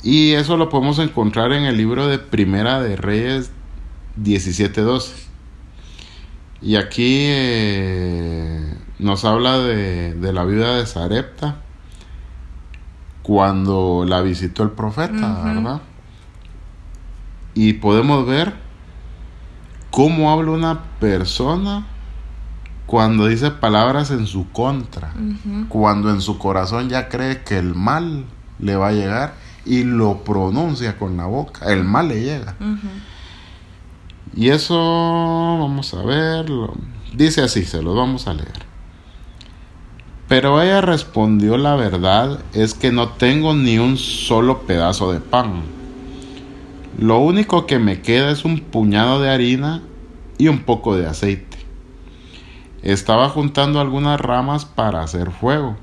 Y 0.03 0.31
eso 0.31 0.55
lo 0.55 0.69
podemos 0.69 0.99
encontrar 0.99 1.51
en 1.51 1.63
el 1.63 1.75
libro 1.75 2.07
de 2.07 2.17
Primera 2.17 2.81
de 2.81 2.95
Reyes 2.95 3.51
17.12. 4.21 5.11
Y 6.63 6.77
aquí 6.77 7.25
eh, 7.27 8.77
nos 8.97 9.25
habla 9.25 9.59
de, 9.59 10.13
de, 10.13 10.33
la 10.33 10.45
vida 10.45 10.77
de 10.77 10.85
Sarepta. 10.85 11.57
cuando 13.21 14.05
la 14.07 14.21
visitó 14.21 14.63
el 14.63 14.71
profeta, 14.71 15.41
¿verdad? 15.43 15.81
Y 17.53 17.73
podemos 17.73 18.25
ver 18.25 18.53
cómo 19.91 20.31
habla 20.31 20.51
una 20.51 20.83
persona 20.99 21.85
cuando 22.85 23.27
dice 23.27 23.51
palabras 23.51 24.11
en 24.11 24.27
su 24.27 24.49
contra, 24.51 25.13
cuando 25.69 26.11
en 26.11 26.21
su 26.21 26.37
corazón 26.37 26.89
ya 26.89 27.09
cree 27.09 27.43
que 27.43 27.57
el 27.57 27.75
mal 27.75 28.25
le 28.59 28.75
va 28.75 28.89
a 28.89 28.91
llegar 28.91 29.35
y 29.65 29.83
lo 29.83 30.23
pronuncia 30.23 30.97
con 30.97 31.17
la 31.17 31.25
boca, 31.25 31.71
el 31.71 31.83
mal 31.83 32.09
le 32.09 32.21
llega. 32.21 32.55
Y 34.35 34.49
eso, 34.49 34.75
vamos 34.75 35.93
a 35.93 36.01
ver, 36.01 36.47
dice 37.13 37.41
así, 37.41 37.65
se 37.65 37.83
lo 37.83 37.93
vamos 37.93 38.27
a 38.27 38.33
leer. 38.33 38.73
Pero 40.27 40.59
ella 40.59 40.81
respondió, 40.81 41.57
la 41.57 41.75
verdad 41.75 42.39
es 42.53 42.73
que 42.73 42.91
no 42.91 43.09
tengo 43.09 43.53
ni 43.53 43.77
un 43.77 43.97
solo 43.97 44.61
pedazo 44.61 45.11
de 45.11 45.19
pan. 45.19 45.61
Lo 46.97 47.19
único 47.19 47.67
que 47.67 47.77
me 47.77 48.01
queda 48.01 48.31
es 48.31 48.43
un 48.43 48.59
puñado 48.59 49.21
de 49.21 49.29
harina 49.29 49.83
y 50.39 50.47
un 50.47 50.63
poco 50.63 50.95
de 50.95 51.05
aceite. 51.05 51.57
Estaba 52.81 53.29
juntando 53.29 53.79
algunas 53.79 54.19
ramas 54.19 54.65
para 54.65 55.01
hacer 55.01 55.29
fuego, 55.29 55.77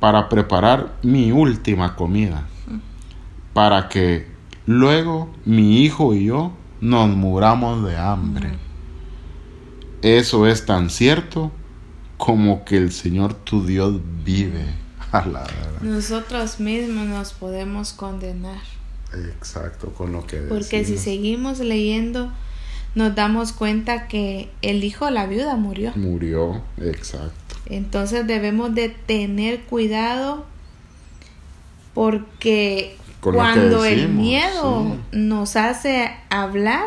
para 0.00 0.30
preparar 0.30 0.94
mi 1.02 1.32
última 1.32 1.96
comida, 1.96 2.46
para 3.52 3.88
que 3.88 4.26
luego 4.64 5.30
mi 5.44 5.82
hijo 5.82 6.14
y 6.14 6.24
yo 6.24 6.52
nos 6.80 7.08
muramos 7.08 7.84
de 7.86 7.96
hambre. 7.96 8.50
Eso 10.02 10.46
es 10.46 10.66
tan 10.66 10.90
cierto 10.90 11.50
como 12.16 12.64
que 12.64 12.76
el 12.76 12.92
Señor 12.92 13.34
tu 13.34 13.64
Dios 13.64 14.00
vive. 14.24 14.64
Nosotros 15.80 16.60
mismos 16.60 17.06
nos 17.06 17.32
podemos 17.32 17.92
condenar. 17.92 18.60
Exacto, 19.12 19.92
con 19.94 20.12
lo 20.12 20.26
que 20.26 20.38
Porque 20.38 20.84
si 20.84 20.98
seguimos 20.98 21.60
leyendo, 21.60 22.30
nos 22.94 23.14
damos 23.14 23.52
cuenta 23.52 24.08
que 24.08 24.50
el 24.62 24.84
hijo 24.84 25.06
de 25.06 25.12
la 25.12 25.26
viuda 25.26 25.56
murió. 25.56 25.92
Murió, 25.96 26.62
exacto. 26.78 27.56
Entonces 27.66 28.26
debemos 28.26 28.74
de 28.74 28.88
tener 28.88 29.62
cuidado 29.62 30.44
porque 31.94 32.96
cuando 33.34 33.84
el 33.84 34.08
miedo 34.08 34.96
nos 35.12 35.56
hace 35.56 36.10
hablar, 36.30 36.84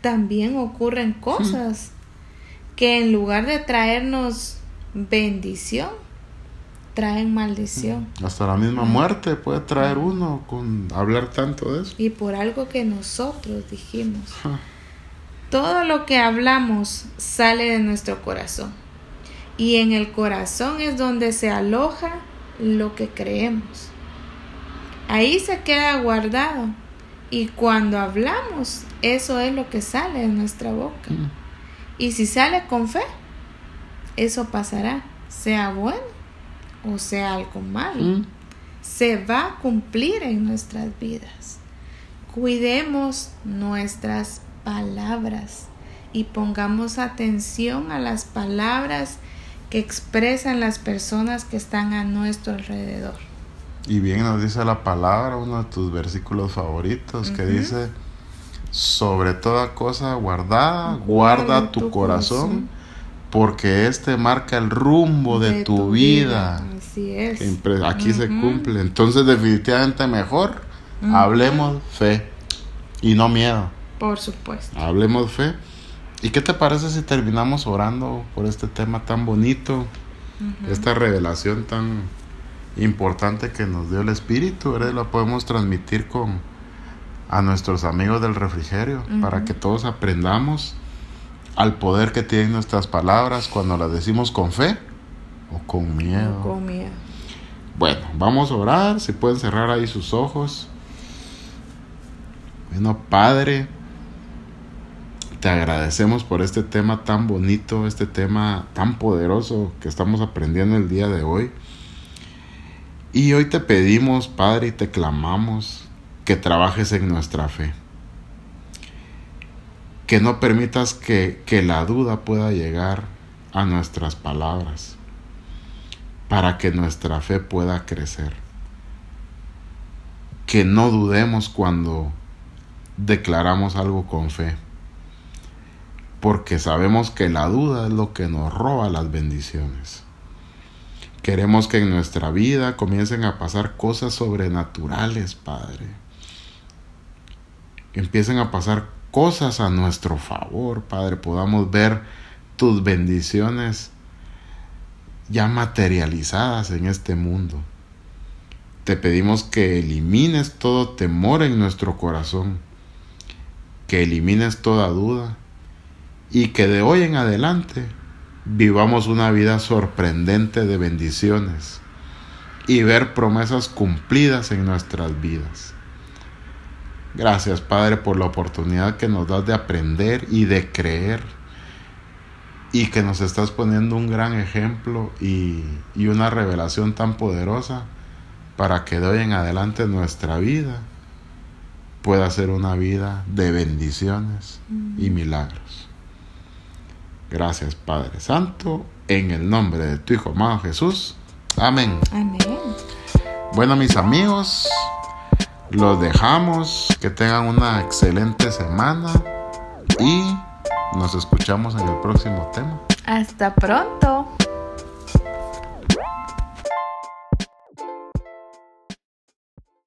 también 0.00 0.56
ocurren 0.56 1.12
cosas 1.12 1.92
que 2.76 3.02
en 3.02 3.12
lugar 3.12 3.46
de 3.46 3.58
traernos 3.58 4.58
bendición, 4.94 5.90
traen 6.94 7.32
maldición. 7.32 8.08
Hasta 8.22 8.46
la 8.46 8.56
misma 8.56 8.84
muerte 8.84 9.36
puede 9.36 9.60
traer 9.60 9.98
uno 9.98 10.42
con 10.46 10.88
hablar 10.94 11.30
tanto 11.30 11.72
de 11.72 11.82
eso. 11.82 11.94
Y 11.98 12.10
por 12.10 12.34
algo 12.34 12.68
que 12.68 12.84
nosotros 12.84 13.70
dijimos. 13.70 14.34
Todo 15.50 15.84
lo 15.84 16.06
que 16.06 16.18
hablamos 16.18 17.06
sale 17.16 17.70
de 17.72 17.78
nuestro 17.78 18.22
corazón. 18.22 18.72
Y 19.56 19.76
en 19.76 19.92
el 19.92 20.12
corazón 20.12 20.80
es 20.80 20.96
donde 20.96 21.32
se 21.32 21.50
aloja 21.50 22.20
lo 22.58 22.94
que 22.94 23.08
creemos. 23.08 23.91
Ahí 25.12 25.38
se 25.40 25.60
queda 25.60 26.00
guardado. 26.00 26.68
Y 27.28 27.48
cuando 27.48 27.98
hablamos, 27.98 28.84
eso 29.02 29.38
es 29.40 29.54
lo 29.54 29.68
que 29.68 29.82
sale 29.82 30.20
de 30.20 30.28
nuestra 30.28 30.72
boca. 30.72 31.10
Mm. 31.10 31.30
Y 31.98 32.12
si 32.12 32.24
sale 32.24 32.64
con 32.66 32.88
fe, 32.88 33.02
eso 34.16 34.46
pasará, 34.46 35.04
sea 35.28 35.68
bueno 35.68 36.00
o 36.90 36.96
sea 36.96 37.34
algo 37.34 37.60
malo. 37.60 38.02
Mm. 38.02 38.26
Se 38.80 39.22
va 39.22 39.48
a 39.48 39.56
cumplir 39.56 40.22
en 40.22 40.46
nuestras 40.46 40.88
vidas. 40.98 41.58
Cuidemos 42.34 43.32
nuestras 43.44 44.40
palabras 44.64 45.66
y 46.14 46.24
pongamos 46.24 46.98
atención 46.98 47.92
a 47.92 47.98
las 47.98 48.24
palabras 48.24 49.18
que 49.68 49.78
expresan 49.78 50.58
las 50.58 50.78
personas 50.78 51.44
que 51.44 51.58
están 51.58 51.92
a 51.92 52.04
nuestro 52.04 52.54
alrededor. 52.54 53.31
Y 53.86 54.00
bien 54.00 54.22
nos 54.22 54.40
dice 54.40 54.64
la 54.64 54.84
palabra, 54.84 55.36
uno 55.36 55.62
de 55.62 55.70
tus 55.70 55.92
versículos 55.92 56.52
favoritos, 56.52 57.30
que 57.30 57.44
dice, 57.44 57.90
sobre 58.70 59.34
toda 59.34 59.74
cosa 59.74 60.14
guardada, 60.14 60.94
guarda, 60.96 61.70
tu, 61.72 61.90
corazón, 61.90 62.68
porque 63.30 63.86
este 63.86 64.16
marca 64.16 64.56
el 64.56 64.70
rumbo 64.70 65.40
de, 65.40 65.64
tu, 65.64 65.90
vida. 65.90 66.62
Así 66.76 67.14
es. 67.14 67.40
Aquí 67.84 68.12
se 68.12 68.28
cumple. 68.28 68.80
Entonces 68.80 69.26
definitivamente 69.26 70.06
mejor 70.06 70.62
hablemos 71.12 71.82
fe 71.90 72.26
y 73.00 73.14
no 73.14 73.28
miedo. 73.28 73.68
Por 73.98 74.18
supuesto. 74.18 74.78
Hablemos 74.78 75.32
fe. 75.32 75.54
¿Y 76.22 76.30
qué 76.30 76.40
te 76.40 76.54
parece 76.54 76.88
si 76.88 77.02
terminamos 77.02 77.66
orando 77.66 78.24
por 78.34 78.46
este 78.46 78.68
tema 78.68 79.04
tan 79.04 79.26
bonito? 79.26 79.86
Esta 80.68 80.94
revelación 80.94 81.64
tan 81.64 82.02
importante 82.76 83.50
que 83.50 83.66
nos 83.66 83.90
dio 83.90 84.00
el 84.00 84.08
Espíritu, 84.08 84.72
¿verdad? 84.72 84.92
La 84.92 85.04
podemos 85.04 85.44
transmitir 85.44 86.08
con 86.08 86.40
a 87.32 87.40
nuestros 87.40 87.84
amigos 87.84 88.20
del 88.20 88.34
refrigerio 88.34 89.02
para 89.22 89.46
que 89.46 89.54
todos 89.54 89.86
aprendamos 89.86 90.74
al 91.56 91.76
poder 91.76 92.12
que 92.12 92.22
tienen 92.22 92.52
nuestras 92.52 92.86
palabras 92.86 93.48
cuando 93.48 93.78
las 93.78 93.90
decimos 93.90 94.30
con 94.30 94.52
fe 94.52 94.76
o 95.50 95.58
con 95.66 95.96
miedo. 95.96 96.42
con 96.42 96.66
miedo. 96.66 96.90
Bueno, 97.78 98.00
vamos 98.18 98.50
a 98.50 98.56
orar, 98.56 99.00
si 99.00 99.12
pueden 99.12 99.38
cerrar 99.38 99.70
ahí 99.70 99.86
sus 99.86 100.12
ojos. 100.12 100.68
Bueno, 102.70 102.98
Padre, 103.08 103.66
te 105.40 105.48
agradecemos 105.48 106.24
por 106.24 106.42
este 106.42 106.62
tema 106.62 107.04
tan 107.04 107.26
bonito, 107.26 107.86
este 107.86 108.06
tema 108.06 108.66
tan 108.74 108.98
poderoso 108.98 109.72
que 109.80 109.88
estamos 109.88 110.20
aprendiendo 110.20 110.76
el 110.76 110.90
día 110.90 111.08
de 111.08 111.22
hoy. 111.22 111.50
Y 113.14 113.34
hoy 113.34 113.44
te 113.44 113.60
pedimos, 113.60 114.26
Padre, 114.26 114.68
y 114.68 114.72
te 114.72 114.90
clamamos 114.90 115.84
que 116.24 116.34
trabajes 116.36 116.92
en 116.92 117.08
nuestra 117.08 117.50
fe. 117.50 117.74
Que 120.06 120.18
no 120.18 120.40
permitas 120.40 120.94
que, 120.94 121.42
que 121.44 121.60
la 121.60 121.84
duda 121.84 122.20
pueda 122.20 122.52
llegar 122.52 123.04
a 123.52 123.66
nuestras 123.66 124.16
palabras 124.16 124.96
para 126.30 126.56
que 126.56 126.70
nuestra 126.70 127.20
fe 127.20 127.38
pueda 127.38 127.84
crecer. 127.84 128.32
Que 130.46 130.64
no 130.64 130.90
dudemos 130.90 131.50
cuando 131.50 132.10
declaramos 132.96 133.76
algo 133.76 134.06
con 134.06 134.30
fe, 134.30 134.56
porque 136.20 136.58
sabemos 136.58 137.10
que 137.10 137.28
la 137.28 137.46
duda 137.46 137.88
es 137.88 137.92
lo 137.92 138.14
que 138.14 138.28
nos 138.28 138.54
roba 138.54 138.88
las 138.88 139.10
bendiciones. 139.10 140.02
Queremos 141.22 141.68
que 141.68 141.78
en 141.78 141.90
nuestra 141.90 142.32
vida 142.32 142.76
comiencen 142.76 143.24
a 143.24 143.38
pasar 143.38 143.76
cosas 143.76 144.12
sobrenaturales, 144.12 145.36
Padre. 145.36 145.86
Empiecen 147.94 148.38
a 148.38 148.50
pasar 148.50 148.88
cosas 149.12 149.60
a 149.60 149.70
nuestro 149.70 150.16
favor, 150.16 150.82
Padre. 150.82 151.16
Podamos 151.16 151.70
ver 151.70 152.02
tus 152.56 152.82
bendiciones 152.82 153.92
ya 155.28 155.46
materializadas 155.46 156.72
en 156.72 156.86
este 156.86 157.14
mundo. 157.14 157.62
Te 158.82 158.96
pedimos 158.96 159.44
que 159.44 159.78
elimines 159.78 160.54
todo 160.54 160.88
temor 160.88 161.44
en 161.44 161.56
nuestro 161.56 161.98
corazón, 161.98 162.58
que 163.86 164.02
elimines 164.02 164.60
toda 164.60 164.88
duda 164.88 165.36
y 166.32 166.48
que 166.48 166.66
de 166.66 166.82
hoy 166.82 167.02
en 167.02 167.14
adelante 167.14 167.86
vivamos 168.44 169.06
una 169.06 169.30
vida 169.30 169.58
sorprendente 169.58 170.64
de 170.64 170.76
bendiciones 170.76 171.80
y 172.66 172.82
ver 172.82 173.14
promesas 173.14 173.68
cumplidas 173.68 174.50
en 174.52 174.64
nuestras 174.64 175.20
vidas. 175.20 175.74
Gracias 177.14 177.60
Padre 177.60 177.98
por 177.98 178.18
la 178.18 178.26
oportunidad 178.26 178.96
que 178.96 179.08
nos 179.08 179.28
das 179.28 179.44
de 179.46 179.52
aprender 179.52 180.26
y 180.30 180.46
de 180.46 180.70
creer 180.70 181.20
y 182.72 182.86
que 182.86 183.02
nos 183.02 183.20
estás 183.20 183.50
poniendo 183.50 183.96
un 183.96 184.10
gran 184.10 184.32
ejemplo 184.32 185.12
y, 185.20 185.62
una 185.94 186.30
revelación 186.30 186.94
tan 186.94 187.18
poderosa 187.18 187.84
para 188.56 188.84
que 188.84 188.98
de 188.98 189.06
hoy 189.06 189.18
en 189.18 189.32
adelante 189.32 189.86
nuestra 189.86 190.38
vida 190.38 190.80
pueda 192.00 192.30
ser 192.30 192.48
una 192.48 192.74
vida 192.74 193.24
de 193.26 193.52
bendiciones 193.52 194.60
y 194.98 195.10
milagros. 195.10 195.91
Gracias 197.32 197.74
Padre 197.74 198.20
Santo, 198.20 198.84
en 199.08 199.30
el 199.30 199.48
nombre 199.48 199.86
de 199.86 199.96
tu 199.96 200.12
Hijo 200.12 200.30
amado 200.30 200.58
Jesús. 200.58 201.16
Amén. 201.56 201.98
Amén. 202.12 202.38
Bueno 203.54 203.74
mis 203.74 203.96
amigos, 203.96 204.68
los 205.70 205.98
dejamos, 205.98 206.94
que 207.00 207.08
tengan 207.08 207.46
una 207.46 207.80
excelente 207.80 208.52
semana 208.52 209.10
y 209.98 210.36
nos 210.98 211.14
escuchamos 211.14 211.74
en 211.74 211.88
el 211.88 212.00
próximo 212.00 212.50
tema. 212.52 212.78
Hasta 213.06 213.54
pronto. 213.54 214.28